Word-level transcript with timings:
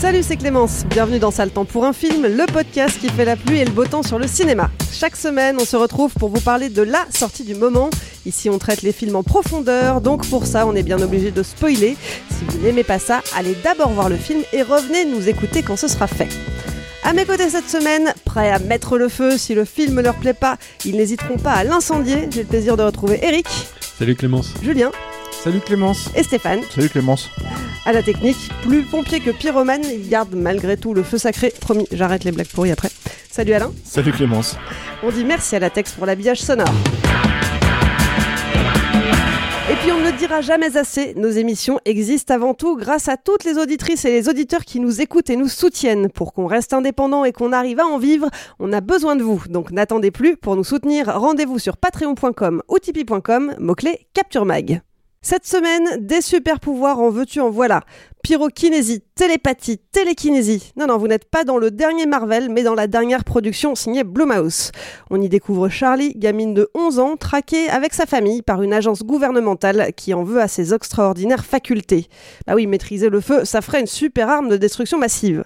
Salut, 0.00 0.22
c'est 0.22 0.38
Clémence. 0.38 0.86
Bienvenue 0.86 1.18
dans 1.18 1.30
Sale 1.30 1.50
Temps 1.50 1.66
pour 1.66 1.84
un 1.84 1.92
film, 1.92 2.26
le 2.26 2.50
podcast 2.50 2.98
qui 2.98 3.10
fait 3.10 3.26
la 3.26 3.36
pluie 3.36 3.58
et 3.58 3.66
le 3.66 3.70
beau 3.70 3.84
temps 3.84 4.02
sur 4.02 4.18
le 4.18 4.26
cinéma. 4.26 4.70
Chaque 4.90 5.14
semaine, 5.14 5.58
on 5.60 5.66
se 5.66 5.76
retrouve 5.76 6.14
pour 6.14 6.30
vous 6.30 6.40
parler 6.40 6.70
de 6.70 6.80
la 6.80 7.04
sortie 7.10 7.44
du 7.44 7.54
moment. 7.54 7.90
Ici, 8.24 8.48
on 8.48 8.56
traite 8.56 8.80
les 8.80 8.92
films 8.92 9.14
en 9.16 9.22
profondeur, 9.22 10.00
donc 10.00 10.26
pour 10.30 10.46
ça, 10.46 10.66
on 10.66 10.74
est 10.74 10.82
bien 10.82 11.02
obligé 11.02 11.32
de 11.32 11.42
spoiler. 11.42 11.98
Si 12.30 12.44
vous 12.48 12.64
n'aimez 12.64 12.82
pas 12.82 12.98
ça, 12.98 13.20
allez 13.36 13.54
d'abord 13.62 13.90
voir 13.90 14.08
le 14.08 14.16
film 14.16 14.40
et 14.54 14.62
revenez 14.62 15.04
nous 15.04 15.28
écouter 15.28 15.62
quand 15.62 15.76
ce 15.76 15.86
sera 15.86 16.06
fait. 16.06 16.28
À 17.04 17.12
mes 17.12 17.26
côtés 17.26 17.50
cette 17.50 17.68
semaine, 17.68 18.14
prêts 18.24 18.50
à 18.50 18.58
mettre 18.58 18.96
le 18.96 19.10
feu 19.10 19.36
si 19.36 19.54
le 19.54 19.66
film 19.66 19.96
ne 19.96 20.00
leur 20.00 20.14
plaît 20.14 20.32
pas, 20.32 20.56
ils 20.86 20.96
n'hésiteront 20.96 21.36
pas 21.36 21.52
à 21.52 21.62
l'incendier. 21.62 22.26
J'ai 22.30 22.40
le 22.40 22.48
plaisir 22.48 22.78
de 22.78 22.82
retrouver 22.84 23.20
Eric, 23.22 23.46
Salut 24.00 24.16
Clémence. 24.16 24.54
Julien 24.62 24.92
Salut 25.42 25.60
Clémence. 25.60 26.10
et 26.14 26.22
Stéphane. 26.22 26.60
Salut 26.68 26.90
Clémence. 26.90 27.30
À 27.86 27.92
la 27.94 28.02
technique, 28.02 28.36
plus 28.62 28.82
pompier 28.82 29.20
que 29.20 29.30
pyromane, 29.30 29.82
il 29.84 30.06
garde 30.08 30.34
malgré 30.34 30.76
tout 30.76 30.92
le 30.92 31.02
feu 31.02 31.16
sacré. 31.16 31.50
Promis, 31.60 31.86
j'arrête 31.92 32.24
les 32.24 32.32
blagues 32.32 32.48
pourries 32.48 32.72
après. 32.72 32.90
Salut 33.30 33.54
Alain. 33.54 33.72
Salut 33.82 34.12
Clémence. 34.12 34.56
On 35.02 35.10
dit 35.10 35.24
merci 35.24 35.56
à 35.56 35.58
la 35.58 35.70
Tex 35.70 35.92
pour 35.92 36.04
l'habillage 36.04 36.42
sonore. 36.42 36.68
Et 39.70 39.74
puis 39.76 39.92
on 39.92 40.00
ne 40.00 40.10
le 40.10 40.12
dira 40.18 40.42
jamais 40.42 40.76
assez, 40.76 41.14
nos 41.14 41.30
émissions 41.30 41.78
existent 41.86 42.34
avant 42.34 42.52
tout 42.54 42.76
grâce 42.76 43.08
à 43.08 43.16
toutes 43.16 43.44
les 43.44 43.56
auditrices 43.56 44.04
et 44.04 44.10
les 44.10 44.28
auditeurs 44.28 44.64
qui 44.64 44.78
nous 44.78 45.00
écoutent 45.00 45.30
et 45.30 45.36
nous 45.36 45.48
soutiennent. 45.48 46.10
Pour 46.10 46.34
qu'on 46.34 46.46
reste 46.48 46.74
indépendant 46.74 47.24
et 47.24 47.32
qu'on 47.32 47.52
arrive 47.52 47.80
à 47.80 47.86
en 47.86 47.96
vivre, 47.96 48.28
on 48.58 48.72
a 48.74 48.80
besoin 48.82 49.16
de 49.16 49.22
vous. 49.22 49.42
Donc 49.48 49.70
n'attendez 49.70 50.10
plus, 50.10 50.36
pour 50.36 50.56
nous 50.56 50.64
soutenir, 50.64 51.06
rendez-vous 51.06 51.58
sur 51.58 51.78
patreon.com 51.78 52.62
ou 52.68 52.78
tipeee.com, 52.78 53.54
mot-clé 53.58 54.06
Capture 54.12 54.44
Mag. 54.44 54.82
Cette 55.22 55.46
semaine, 55.46 56.06
des 56.06 56.22
super 56.22 56.60
pouvoirs 56.60 56.98
en 56.98 57.10
veux-tu 57.10 57.40
en 57.40 57.50
voilà. 57.50 57.82
Pyrokinésie, 58.22 59.02
télépathie, 59.14 59.76
télékinésie. 59.92 60.72
Non, 60.76 60.86
non, 60.86 60.96
vous 60.96 61.08
n'êtes 61.08 61.26
pas 61.26 61.44
dans 61.44 61.58
le 61.58 61.70
dernier 61.70 62.06
Marvel, 62.06 62.48
mais 62.48 62.62
dans 62.62 62.74
la 62.74 62.86
dernière 62.86 63.22
production 63.22 63.74
signée 63.74 64.02
Blumhouse. 64.02 64.72
On 65.10 65.20
y 65.20 65.28
découvre 65.28 65.68
Charlie, 65.68 66.14
gamine 66.16 66.54
de 66.54 66.70
11 66.74 66.98
ans, 67.00 67.16
traquée 67.18 67.68
avec 67.68 67.92
sa 67.92 68.06
famille 68.06 68.40
par 68.40 68.62
une 68.62 68.72
agence 68.72 69.02
gouvernementale 69.02 69.92
qui 69.94 70.14
en 70.14 70.24
veut 70.24 70.40
à 70.40 70.48
ses 70.48 70.72
extraordinaires 70.72 71.44
facultés. 71.44 72.06
Bah 72.46 72.54
oui, 72.54 72.66
maîtriser 72.66 73.10
le 73.10 73.20
feu, 73.20 73.44
ça 73.44 73.60
ferait 73.60 73.80
une 73.80 73.86
super 73.86 74.30
arme 74.30 74.48
de 74.48 74.56
destruction 74.56 74.96
massive. 74.96 75.44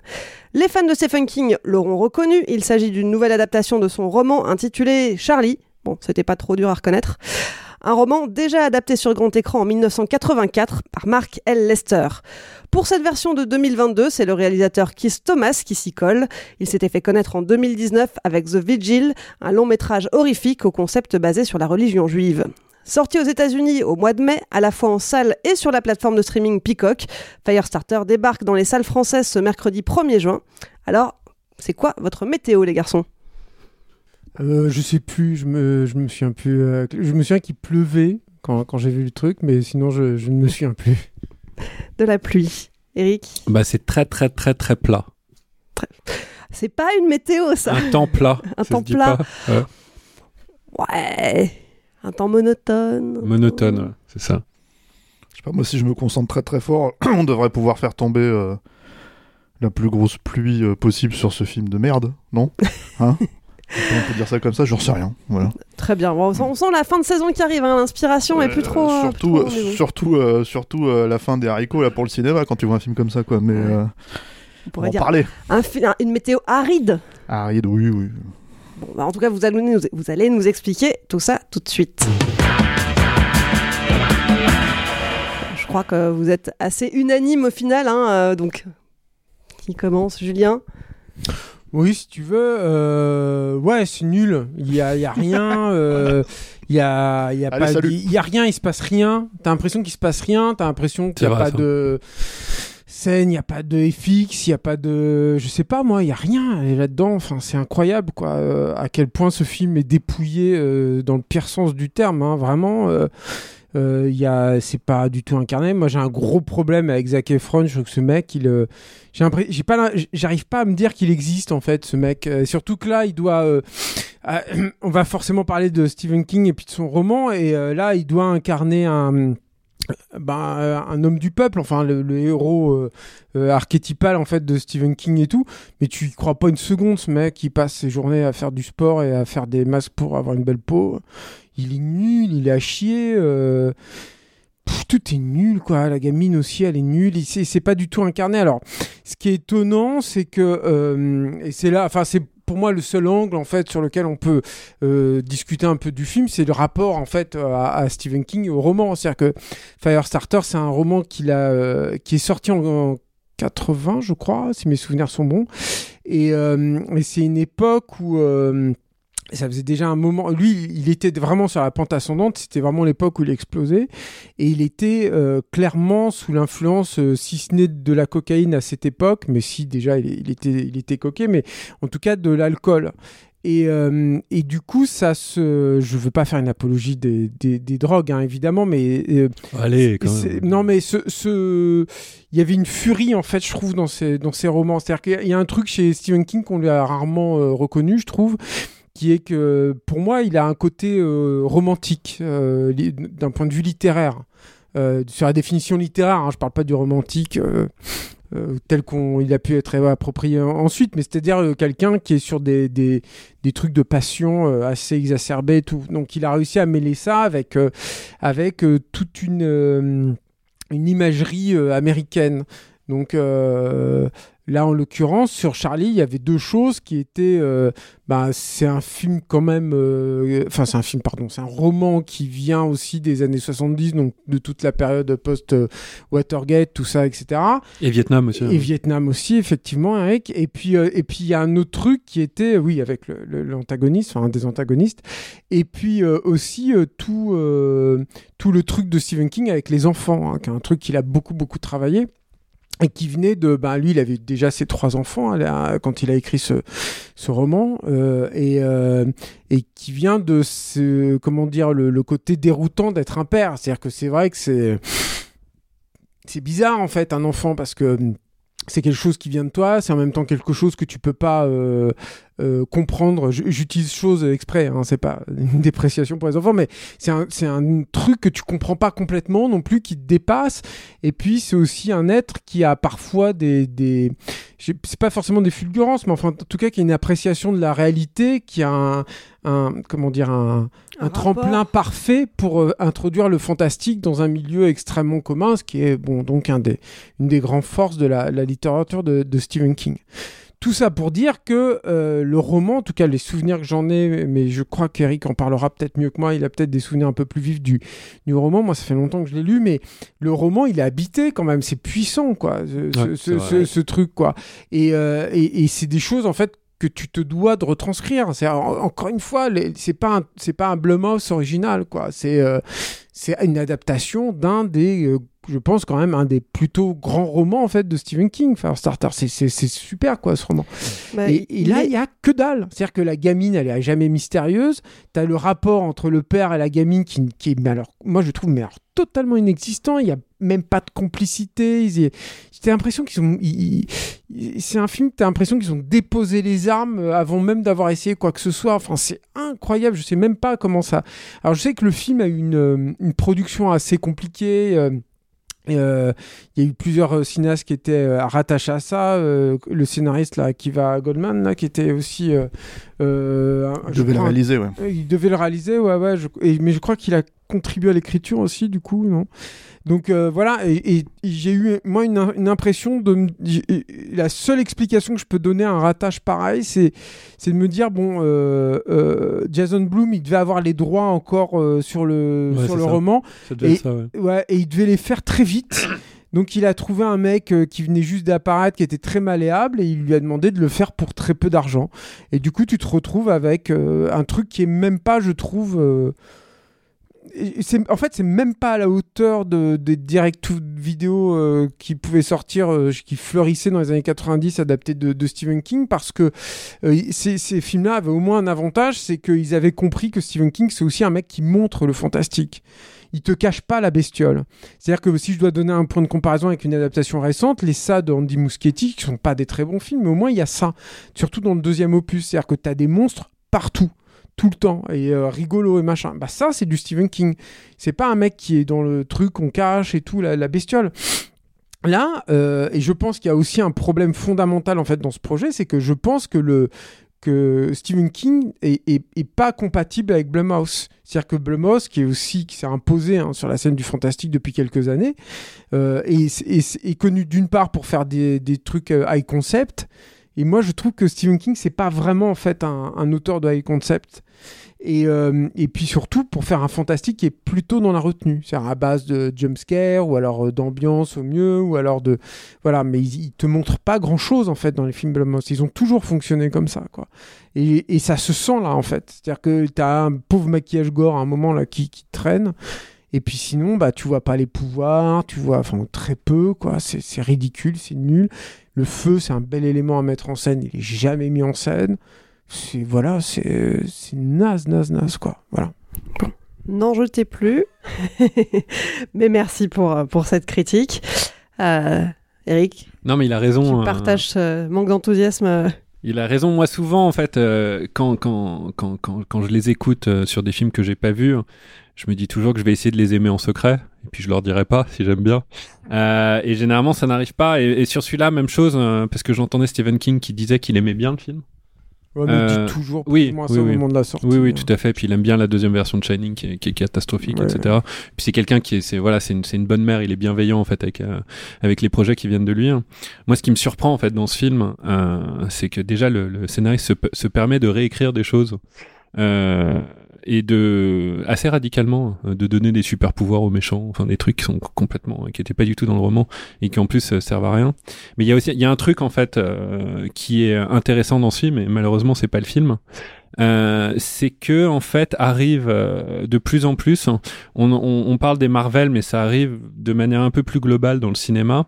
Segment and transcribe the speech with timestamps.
[0.52, 4.46] Les fans de Stephen King l'auront reconnu, il s'agit d'une nouvelle adaptation de son roman
[4.46, 5.58] intitulé Charlie.
[5.82, 7.18] Bon, c'était pas trop dur à reconnaître.
[7.86, 11.66] Un roman déjà adapté sur grand écran en 1984 par Mark L.
[11.66, 12.08] Lester.
[12.70, 16.26] Pour cette version de 2022, c'est le réalisateur Keith Thomas qui s'y colle.
[16.60, 19.12] Il s'était fait connaître en 2019 avec The Vigil,
[19.42, 22.46] un long métrage horrifique au concept basé sur la religion juive.
[22.84, 25.82] Sorti aux États-Unis au mois de mai, à la fois en salle et sur la
[25.82, 27.04] plateforme de streaming Peacock,
[27.44, 30.40] Firestarter débarque dans les salles françaises ce mercredi 1er juin.
[30.86, 31.20] Alors,
[31.58, 33.04] c'est quoi votre météo, les garçons?
[34.40, 36.60] Euh, je sais plus, je me, je me souviens plus.
[36.60, 40.16] euh, je me souviens qu'il pleuvait quand, quand j'ai vu le truc, mais sinon je,
[40.16, 41.12] je ne me souviens plus.
[41.98, 42.70] De la pluie.
[42.96, 45.04] Eric Bah, c'est très très très très plat.
[46.50, 48.40] C'est pas une météo, ça Un temps plat.
[48.56, 49.18] Un temps plat.
[49.46, 49.52] pas.
[49.52, 49.64] Ouais.
[50.78, 51.50] Ouais.
[52.02, 53.20] Un temps monotone.
[53.24, 54.42] Monotone, ouais, c'est ça.
[55.32, 57.94] Je sais pas, moi si je me concentre très très fort, on devrait pouvoir faire
[57.94, 58.54] tomber euh,
[59.60, 62.50] la plus grosse pluie euh, possible sur ce film de merde, non?
[63.00, 63.16] Hein?
[63.70, 65.14] On peut dire ça comme ça, j'en sais rien.
[65.28, 65.50] Voilà.
[65.76, 66.12] Très bien.
[66.14, 67.64] Bon, on, sent, on sent la fin de saison qui arrive.
[67.64, 67.76] hein.
[67.78, 68.90] L'inspiration est plus trop.
[68.90, 71.90] euh, surtout, plus trop au euh, surtout, euh, surtout euh, la fin des haricots là
[71.90, 73.40] pour le cinéma quand tu vois un film comme ça quoi.
[73.40, 73.88] Mais euh, On
[74.66, 75.26] on pourrait en dire parler.
[75.48, 75.62] un
[76.00, 77.00] une météo aride.
[77.28, 78.08] Aride, oui, oui.
[78.76, 81.60] Bon, bah, en tout cas, vous allez, nous, vous allez nous expliquer tout ça tout
[81.60, 82.06] de suite.
[85.56, 87.88] Je crois que vous êtes assez unanime au final.
[87.88, 88.64] hein, euh, donc,
[89.58, 90.60] qui commence Julien?
[91.74, 92.56] Oui, si tu veux.
[92.60, 94.46] euh, ouais, c'est nul.
[94.56, 95.70] Il y a, il y a rien.
[95.72, 96.22] euh,
[96.70, 97.90] Il y a, il y a Allez, pas, salut.
[97.92, 98.46] il y a rien.
[98.46, 99.28] Il se passe rien.
[99.42, 100.54] T'as l'impression qu'il se passe rien.
[100.56, 101.56] T'as l'impression qu'il n'y a vrai, pas ça.
[101.58, 101.98] de
[102.86, 105.82] scène, il n'y a pas de FX, il n'y a pas de, je sais pas
[105.82, 107.14] moi, il y a rien là-dedans.
[107.16, 108.34] Enfin, c'est incroyable quoi.
[108.34, 112.22] euh, à quel point ce film est dépouillé euh, dans le pire sens du terme.
[112.22, 112.88] hein, vraiment.
[112.88, 113.08] euh,
[113.76, 115.74] euh, y a, c'est pas du tout incarné.
[115.74, 117.66] Moi, j'ai un gros problème avec Zac Efron.
[117.66, 118.66] Je trouve que ce mec, il, euh,
[119.12, 122.26] j'ai pas, j'arrive pas à me dire qu'il existe en fait, ce mec.
[122.26, 123.60] Euh, surtout que là, il doit, euh,
[124.28, 124.40] euh,
[124.82, 127.94] on va forcément parler de Stephen King et puis de son roman, et euh, là,
[127.94, 129.34] il doit incarner un,
[130.18, 132.88] ben, un homme du peuple, enfin le, héros
[133.36, 135.44] archétypal en fait de Stephen King et tout.
[135.80, 138.50] Mais tu y crois pas une seconde, ce mec, il passe ses journées à faire
[138.50, 141.00] du sport et à faire des masques pour avoir une belle peau.
[141.56, 143.14] Il est nul, il est à chier.
[144.88, 145.88] tout est nul, quoi.
[145.88, 147.14] La gamine aussi, elle est nulle.
[147.24, 148.38] C'est pas du tout incarné.
[148.38, 148.60] Alors,
[149.04, 152.80] ce qui est étonnant, c'est que euh, et c'est là, enfin, c'est pour moi le
[152.80, 154.42] seul angle en fait sur lequel on peut
[154.82, 158.50] euh, discuter un peu du film, c'est le rapport en fait à, Stephen King et
[158.50, 158.94] au roman.
[158.94, 159.34] C'est-à-dire que
[159.82, 162.96] Firestarter, c'est un roman a, euh, qui est sorti en, en
[163.36, 165.46] 80, je crois, si mes souvenirs sont bons.
[166.06, 166.32] Et
[167.02, 168.18] c'est une époque où
[169.34, 170.30] ça faisait déjà un moment.
[170.30, 172.38] Lui, il était vraiment sur la pente ascendante.
[172.38, 173.88] C'était vraiment l'époque où il explosait.
[174.38, 178.60] Et il était euh, clairement sous l'influence, euh, si ce n'est de la cocaïne à
[178.60, 181.42] cette époque, mais si déjà il, il était, il était coqué, mais
[181.82, 182.92] en tout cas de l'alcool.
[183.46, 185.78] Et, euh, et du coup, ça se.
[185.78, 189.04] Je veux pas faire une apologie des, des, des drogues, hein, évidemment, mais.
[189.10, 189.28] euh,
[189.58, 190.40] Allez, quand même.
[190.42, 191.84] Non, mais ce, ce-
[192.32, 194.80] il y avait une furie en fait, je trouve, dans ces dans ces romans.
[194.80, 197.98] C'est-à-dire qu'il y a un truc chez Stephen King qu'on lui a rarement euh, reconnu,
[197.98, 198.38] je trouve,
[198.94, 203.52] qui est que pour moi, il a un côté euh, romantique euh, d'un point de
[203.52, 204.22] vue littéraire.
[204.76, 207.38] Euh, sur la définition littéraire, hein, je parle pas du romantique.
[208.66, 212.40] tel qu'on il a pu être approprié en- ensuite, mais c'est-à-dire quelqu'un qui est sur
[212.40, 213.02] des, des,
[213.44, 215.84] des trucs de passion assez exacerbés et tout.
[215.88, 217.56] Donc il a réussi à mêler ça avec,
[218.20, 220.16] avec toute une,
[220.70, 222.42] une imagerie américaine.
[222.88, 223.14] Donc
[224.46, 227.38] là, en l'occurrence, sur Charlie, il y avait deux choses qui étaient...
[227.40, 227.70] euh,
[228.08, 229.72] bah, c'est un film quand même...
[229.74, 233.94] euh, Enfin, c'est un film, pardon, c'est un roman qui vient aussi des années 70,
[233.94, 237.40] donc de toute la période post-Watergate, tout ça, etc.
[237.80, 238.44] Et Vietnam aussi.
[238.44, 238.50] hein.
[238.50, 240.32] Et Vietnam aussi, effectivement, Eric.
[240.34, 243.02] Et puis, euh, et puis il y a un autre truc qui était, oui, avec
[243.28, 245.00] l'antagoniste, enfin un des antagonistes.
[245.50, 247.36] Et puis aussi tout,
[248.38, 250.96] tout le truc de Stephen King avec les enfants, hein, qui est un truc qu'il
[250.96, 252.06] a beaucoup, beaucoup travaillé.
[252.82, 253.54] Et qui venait de.
[253.56, 256.54] Ben, lui, il avait déjà ses trois enfants hein, quand il a écrit ce,
[257.14, 257.78] ce roman.
[257.86, 259.04] euh, et, euh,
[259.50, 261.16] et qui vient de ce.
[261.18, 263.58] Comment dire Le, le côté déroutant d'être un père.
[263.58, 264.78] C'est-à-dire que c'est vrai que c'est
[266.26, 267.98] c'est bizarre en fait un enfant parce que
[268.66, 270.98] c'est quelque chose qui vient de toi, c'est en même temps quelque chose que tu
[270.98, 271.90] peux pas euh,
[272.40, 273.30] euh, comprendre.
[273.30, 276.68] J'utilise chose exprès, hein, c'est pas une dépréciation pour les enfants, mais
[276.98, 280.62] c'est un, un truc que tu comprends pas complètement non plus, qui te dépasse.
[281.02, 283.66] Et puis c'est aussi un être qui a parfois des,
[284.58, 287.58] c'est pas forcément des fulgurances, mais enfin en tout cas qui a une appréciation de
[287.58, 289.04] la réalité, qui a un,
[289.44, 294.28] un comment dire un, un, Un tremplin parfait pour euh, introduire le fantastique dans un
[294.28, 296.80] milieu extrêmement commun, ce qui est bon donc un des
[297.20, 299.98] une des grandes forces de la, la littérature de, de Stephen King.
[300.60, 303.88] Tout ça pour dire que euh, le roman, en tout cas les souvenirs que j'en
[303.90, 306.80] ai, mais je crois qu'Eric en parlera peut-être mieux que moi, il a peut-être des
[306.80, 307.80] souvenirs un peu plus vifs du,
[308.26, 309.80] du roman, moi ça fait longtemps que je l'ai lu, mais
[310.20, 313.48] le roman il est habité quand même, c'est puissant quoi, ce, Ouais, ce- c'est vrai.
[313.50, 314.34] ce- ce truc quoi.
[314.72, 318.34] Et, euh, et, et c'est des choses en fait que tu te dois de retranscrire.
[318.34, 322.08] C'est en- encore une fois, c'est pas un, c'est pas un Blumhouse original quoi.
[322.10, 322.58] C'est euh,
[323.12, 325.18] c'est une adaptation d'un des, euh,
[325.48, 328.56] je pense quand même un des plutôt grands romans en fait de Stephen King.
[328.56, 330.64] Firestarter, c'est super quoi ce roman.
[331.14, 332.66] Bah, et, et là, il y a que dalle.
[332.70, 334.80] C'est-à-dire que la gamine, elle est jamais mystérieuse.
[335.12, 338.22] T'as le rapport entre le père et la gamine qui, qui est, mais alors, moi
[338.22, 339.98] je trouve, mais alors, totalement inexistant.
[339.98, 341.84] Il y a même pas de complicité.
[341.84, 342.10] Ils-
[342.52, 343.36] J'ai l'impression qu'ils ont.
[343.40, 343.86] ils-
[344.30, 347.90] ils- C'est un film, t'as l'impression qu'ils ont déposé les armes euh, avant même d'avoir
[347.90, 348.74] essayé quoi que ce soit.
[348.74, 349.96] Enfin, c'est incroyable.
[349.96, 351.02] Je sais même pas comment ça.
[351.42, 354.76] Alors, je sais que le film a eu une, euh, une production assez compliquée.
[355.68, 356.12] Euh, euh,
[356.56, 359.16] il y a eu plusieurs euh, cinéastes qui étaient euh, rattachés à ça.
[359.18, 362.32] le scénariste là, qui va Goldman, là, qui était aussi.
[363.00, 363.04] Il
[363.94, 364.68] devait le réaliser, ouais.
[364.90, 366.16] Il devait le réaliser, ouais, ouais.
[366.16, 369.26] je- et- mais je crois qu'il a contribué à l'écriture aussi, du coup, non?
[369.86, 373.26] Donc euh, voilà, et, et j'ai eu, moi, une, une impression de.
[374.12, 376.92] La seule explication que je peux donner à un rattache pareil, c'est
[377.36, 381.50] c'est de me dire, bon, euh, euh, Jason Bloom, il devait avoir les droits encore
[381.82, 382.90] sur le, Ouais, sur le ça.
[382.90, 383.22] roman.
[383.48, 384.08] Ça et, ça, ouais.
[384.18, 385.86] ouais, et il devait les faire très vite.
[386.32, 389.80] Donc il a trouvé un mec euh, qui venait juste d'apparaître, qui était très malléable,
[389.80, 391.90] et il lui a demandé de le faire pour très peu d'argent.
[392.32, 395.30] Et du coup, tu te retrouves avec euh, un truc qui est même pas, je
[395.30, 395.76] trouve.
[395.78, 396.12] euh,
[397.88, 402.22] en fait, c'est même pas à la hauteur de, des direct vidéo euh, qui pouvaient
[402.22, 406.30] sortir, euh, qui fleurissaient dans les années 90, adaptés de, Stephen King, parce que
[406.84, 410.52] euh, ces, ces films-là avaient au moins un avantage, c'est qu'ils avaient compris que Stephen
[410.52, 412.62] King, c'est aussi un mec qui montre le fantastique.
[413.12, 414.44] Il te cache pas la bestiole.
[414.78, 417.72] C'est-à-dire que si je dois donner un point de comparaison avec une adaptation récente, les
[417.72, 420.36] Ça de Andy Muschietti, qui sont pas des très bons films, mais au moins il
[420.36, 420.74] y a ça.
[421.14, 423.90] Surtout dans le deuxième opus, c'est-à-dire que tu as des monstres partout
[424.36, 426.14] tout le temps et euh, rigolo et machin.
[426.14, 427.34] Bah ça c'est du Stephen King.
[427.78, 430.92] C'est pas un mec qui est dans le truc on cache et tout la, bestiole.
[431.84, 435.10] Là, euh, et je pense qu'il y a aussi un problème fondamental en fait dans
[435.10, 436.70] ce projet, c'est que je pense que le
[437.20, 440.88] que Stephen King est, pas compatible avec Blumhouse.
[441.04, 444.30] C'est-à-dire que Blumhouse, qui est aussi qui s'est imposé hein, sur la scène du fantastique
[444.30, 445.16] depuis quelques années,
[445.72, 449.88] euh, est, connu d'une part pour faire des, des trucs high concept.
[450.36, 453.52] Et moi, je trouve que Stephen King, c'est pas vraiment en fait un, auteur de
[453.52, 454.22] high concept.
[454.80, 458.42] Et, euh, et puis surtout pour faire un fantastique qui est plutôt dans la retenue,
[458.44, 462.18] c'est-à-dire à base de jumpscare ou alors euh, d'ambiance au mieux ou alors de
[462.62, 465.48] voilà, mais ils, ils te montrent pas grand-chose en fait dans les films Blumhouse.
[465.48, 467.08] Ils ont toujours fonctionné comme ça quoi.
[467.54, 471.16] Et, et ça se sent là en fait, c'est-à-dire que t'as un pauvre maquillage gore
[471.16, 472.52] à un moment là qui, qui traîne.
[473.16, 476.80] Et puis sinon, bah, tu vois pas les pouvoirs, tu vois enfin, très peu, quoi.
[476.80, 478.28] C'est c'est ridicule, c'est nul.
[478.74, 481.52] Le feu, c'est un bel élément à mettre en scène, il est jamais mis en
[481.54, 481.96] scène.
[482.48, 485.44] C'est voilà, c'est c'est naze, naze, naze, quoi.
[485.52, 485.72] Voilà.
[486.66, 487.64] N'en jetez plus.
[489.14, 491.02] Mais merci pour, euh, pour cette critique.
[491.60, 492.04] Euh,
[492.46, 493.62] Eric, Non, mais il a raison.
[493.62, 495.46] tu euh, partages ce manque d'enthousiasme.
[495.46, 495.68] euh,
[496.02, 496.50] Il a raison.
[496.52, 500.42] Moi, souvent, en fait, euh, quand, quand, quand, quand, quand je les écoute euh, sur
[500.42, 501.36] des films que j'ai pas vus,
[501.94, 503.80] je me dis toujours que je vais essayer de les aimer en secret.
[504.04, 505.44] Et puis, je leur dirai pas si j'aime bien.
[505.90, 507.60] Euh, et généralement, ça n'arrive pas.
[507.62, 510.76] Et, et sur celui-là, même chose, euh, parce que j'entendais Stephen King qui disait qu'il
[510.76, 511.42] aimait bien le film.
[512.14, 513.72] Ouais, mais Euh, toujours oui, moins oui, ça au oui.
[513.72, 514.24] moment de la sortie.
[514.26, 514.52] Oui, oui, hein.
[514.52, 514.92] tout à fait.
[514.92, 517.44] Puis il aime bien la deuxième version de Shining qui est, qui est catastrophique, Ouais,
[517.46, 517.78] etc.
[518.16, 520.00] Puis c'est quelqu'un qui est, c'est voilà, c'est une, c'est une bonne mère.
[520.00, 521.18] Il est bienveillant en fait avec euh,
[521.60, 522.70] avec les projets qui viennent de lui.
[523.26, 526.28] Moi, ce qui me surprend en fait dans ce film, euh, c'est que déjà le,
[526.28, 528.58] le scénariste se, se permet de réécrire des choses.
[529.18, 529.80] Euh,
[530.26, 534.36] et de assez radicalement euh, de donner des super pouvoirs aux méchants enfin des trucs
[534.36, 536.28] qui sont complètement qui étaient pas du tout dans le roman
[536.62, 537.74] et qui en plus euh, servent à rien.
[538.16, 540.56] Mais il y a aussi il y a un truc en fait euh, qui est
[540.56, 542.78] intéressant dans ce film et malheureusement c'est pas le film
[543.40, 547.20] euh, c'est que en fait arrive de plus en plus on,
[547.72, 551.08] on, on parle des Marvel mais ça arrive de manière un peu plus globale dans
[551.08, 551.66] le cinéma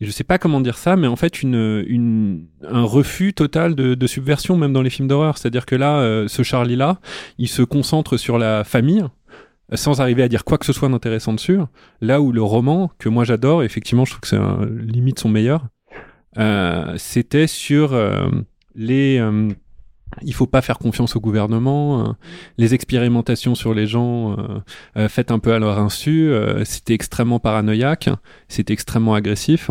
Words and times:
je 0.00 0.10
sais 0.10 0.24
pas 0.24 0.38
comment 0.38 0.60
dire 0.60 0.78
ça, 0.78 0.96
mais 0.96 1.06
en 1.06 1.16
fait 1.16 1.42
une, 1.42 1.84
une 1.86 2.46
un 2.62 2.82
refus 2.82 3.34
total 3.34 3.74
de, 3.74 3.94
de 3.94 4.06
subversion 4.06 4.56
même 4.56 4.72
dans 4.72 4.82
les 4.82 4.90
films 4.90 5.08
d'horreur. 5.08 5.38
C'est-à-dire 5.38 5.66
que 5.66 5.74
là, 5.74 5.98
euh, 6.00 6.28
ce 6.28 6.42
Charlie 6.42 6.76
là, 6.76 7.00
il 7.38 7.48
se 7.48 7.62
concentre 7.62 8.16
sur 8.16 8.38
la 8.38 8.64
famille 8.64 9.04
sans 9.74 10.00
arriver 10.00 10.22
à 10.22 10.28
dire 10.28 10.44
quoi 10.44 10.56
que 10.56 10.64
ce 10.64 10.72
soit 10.72 10.88
d'intéressant 10.88 11.34
dessus. 11.34 11.58
Là 12.00 12.20
où 12.20 12.32
le 12.32 12.42
roman 12.42 12.90
que 12.98 13.08
moi 13.08 13.24
j'adore, 13.24 13.62
effectivement, 13.62 14.04
je 14.04 14.12
trouve 14.12 14.20
que 14.20 14.28
c'est 14.28 14.40
limite 14.80 15.18
son 15.18 15.28
meilleur, 15.28 15.66
euh, 16.38 16.94
c'était 16.96 17.46
sur 17.46 17.92
euh, 17.92 18.28
les 18.74 19.18
euh, 19.18 19.48
il 20.22 20.32
faut 20.32 20.46
pas 20.46 20.62
faire 20.62 20.78
confiance 20.78 21.16
au 21.16 21.20
gouvernement, 21.20 22.00
euh, 22.00 22.12
les 22.56 22.72
expérimentations 22.72 23.54
sur 23.54 23.74
les 23.74 23.86
gens 23.86 24.36
euh, 24.96 25.08
faites 25.08 25.30
un 25.30 25.38
peu 25.38 25.52
à 25.52 25.58
leur 25.58 25.78
insu, 25.78 26.32
c'était 26.64 26.94
extrêmement 26.94 27.40
paranoïaque, 27.40 28.08
c'était 28.48 28.72
extrêmement 28.72 29.14
agressif. 29.14 29.70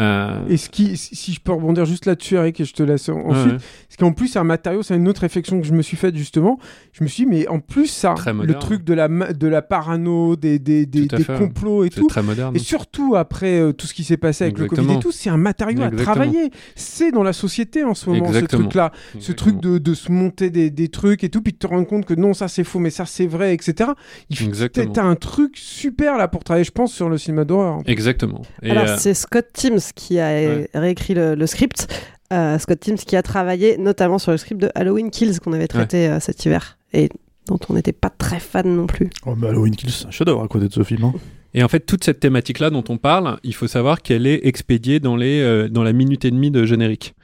Euh, 0.00 0.40
Et 0.48 0.56
ce 0.56 0.68
qui, 0.68 0.96
si 0.96 1.32
je 1.32 1.40
peux 1.40 1.52
rebondir 1.52 1.84
juste 1.84 2.06
là-dessus, 2.06 2.34
Eric, 2.34 2.60
et 2.60 2.64
je 2.64 2.72
te 2.72 2.82
laisse 2.82 3.08
en- 3.08 3.14
ensuite, 3.20 3.34
Ouais, 3.46 3.52
ouais. 3.52 3.58
parce 3.88 3.96
qu'en 3.98 4.12
plus, 4.12 4.28
c'est 4.28 4.38
un 4.38 4.44
matériau, 4.44 4.82
c'est 4.82 4.96
une 4.96 5.06
autre 5.08 5.20
réflexion 5.20 5.60
que 5.60 5.66
je 5.66 5.72
me 5.72 5.82
suis 5.82 5.96
faite 5.96 6.16
justement. 6.16 6.58
Je 6.92 7.04
me 7.04 7.08
suis 7.08 7.24
dit, 7.24 7.30
mais 7.30 7.48
en 7.48 7.60
plus, 7.60 7.86
ça, 7.86 8.14
le 8.42 8.54
truc 8.54 8.82
de 8.84 8.94
la, 8.94 9.08
de 9.08 9.46
la 9.48 9.62
parano, 9.62 10.36
des, 10.36 10.58
des, 10.58 10.86
des, 10.86 11.06
fait. 11.08 11.38
complots 11.38 11.84
et 11.84 11.90
C'est 11.92 12.00
tout. 12.00 12.06
très 12.08 12.22
moderne. 12.22 12.56
Et 12.56 12.58
surtout 12.58 13.14
après 13.16 13.60
euh, 13.60 13.72
tout 13.72 13.86
ce 13.86 13.94
qui 13.94 14.04
s'est 14.04 14.16
passé 14.16 14.44
avec 14.44 14.58
le 14.58 14.66
Covid 14.66 14.94
et 14.94 14.98
tout, 14.98 15.12
c'est 15.12 15.30
un 15.30 15.36
matériau 15.36 15.82
à 15.82 15.90
travailler. 15.90 16.50
C'est 16.74 17.12
dans 17.12 17.22
la 17.22 17.32
société 17.32 17.84
en 17.84 17.94
ce 17.94 18.10
moment, 18.10 18.26
Exactement. 18.26 18.46
ce 18.48 18.62
truc-là. 18.64 18.92
Ce 19.20 19.32
truc 19.32 19.60
de, 19.60 19.78
de 19.78 19.94
se 19.94 20.10
monter 20.10 20.50
des, 20.50 20.70
des 20.70 20.88
trucs 20.88 21.24
et 21.24 21.28
tout, 21.28 21.40
puis 21.42 21.52
de 21.52 21.58
te 21.58 21.66
rendre 21.66 21.86
compte 21.86 22.04
que 22.04 22.14
non, 22.14 22.34
ça 22.34 22.48
c'est 22.48 22.64
faux, 22.64 22.78
mais 22.78 22.90
ça 22.90 23.06
c'est 23.06 23.26
vrai, 23.26 23.54
etc. 23.54 23.90
Il. 24.30 24.50
T'as 24.92 25.02
un 25.04 25.14
truc 25.16 25.56
super 25.56 26.16
là 26.16 26.28
pour 26.28 26.44
travailler, 26.44 26.64
je 26.64 26.70
pense, 26.72 26.92
sur 26.92 27.08
le 27.08 27.18
cinéma 27.18 27.44
d'horreur. 27.44 27.78
Exactement. 27.86 28.42
Et, 28.62 28.70
Alors, 28.70 28.84
euh, 28.88 28.96
c'est 28.98 29.14
Scott 29.14 29.46
Teams 29.52 29.78
qui 29.92 30.18
a 30.20 30.30
réécrit 30.74 31.14
le, 31.14 31.34
le 31.34 31.46
script. 31.46 31.86
Euh, 32.32 32.58
Scott 32.58 32.80
Teams 32.80 32.96
qui 32.96 33.16
a 33.16 33.22
travaillé 33.22 33.76
notamment 33.76 34.18
sur 34.18 34.32
le 34.32 34.38
script 34.38 34.60
de 34.60 34.70
Halloween 34.74 35.10
Kills 35.10 35.38
qu'on 35.40 35.52
avait 35.52 35.68
traité 35.68 36.08
euh, 36.08 36.20
cet 36.20 36.44
hiver 36.44 36.78
et 36.92 37.10
dont 37.46 37.58
on 37.68 37.74
n'était 37.74 37.92
pas 37.92 38.08
très 38.10 38.40
fan 38.40 38.66
non 38.74 38.86
plus. 38.86 39.10
Oh, 39.26 39.34
mais 39.36 39.48
Halloween 39.48 39.76
Kills, 39.76 39.90
c'est 39.90 40.06
un 40.06 40.10
chef-d'œuvre 40.10 40.42
à 40.42 40.48
côté 40.48 40.66
de 40.66 40.72
ce 40.72 40.82
film. 40.82 41.04
hein. 41.04 41.12
Et 41.52 41.62
en 41.62 41.68
fait, 41.68 41.80
toute 41.80 42.02
cette 42.02 42.18
thématique-là 42.20 42.70
dont 42.70 42.82
on 42.88 42.96
parle, 42.96 43.38
il 43.44 43.54
faut 43.54 43.68
savoir 43.68 44.02
qu'elle 44.02 44.26
est 44.26 44.44
expédiée 44.46 44.98
dans, 45.00 45.16
les, 45.16 45.40
euh, 45.40 45.68
dans 45.68 45.82
la 45.84 45.92
minute 45.92 46.24
et 46.24 46.30
demie 46.30 46.50
de 46.50 46.64
générique. 46.64 47.14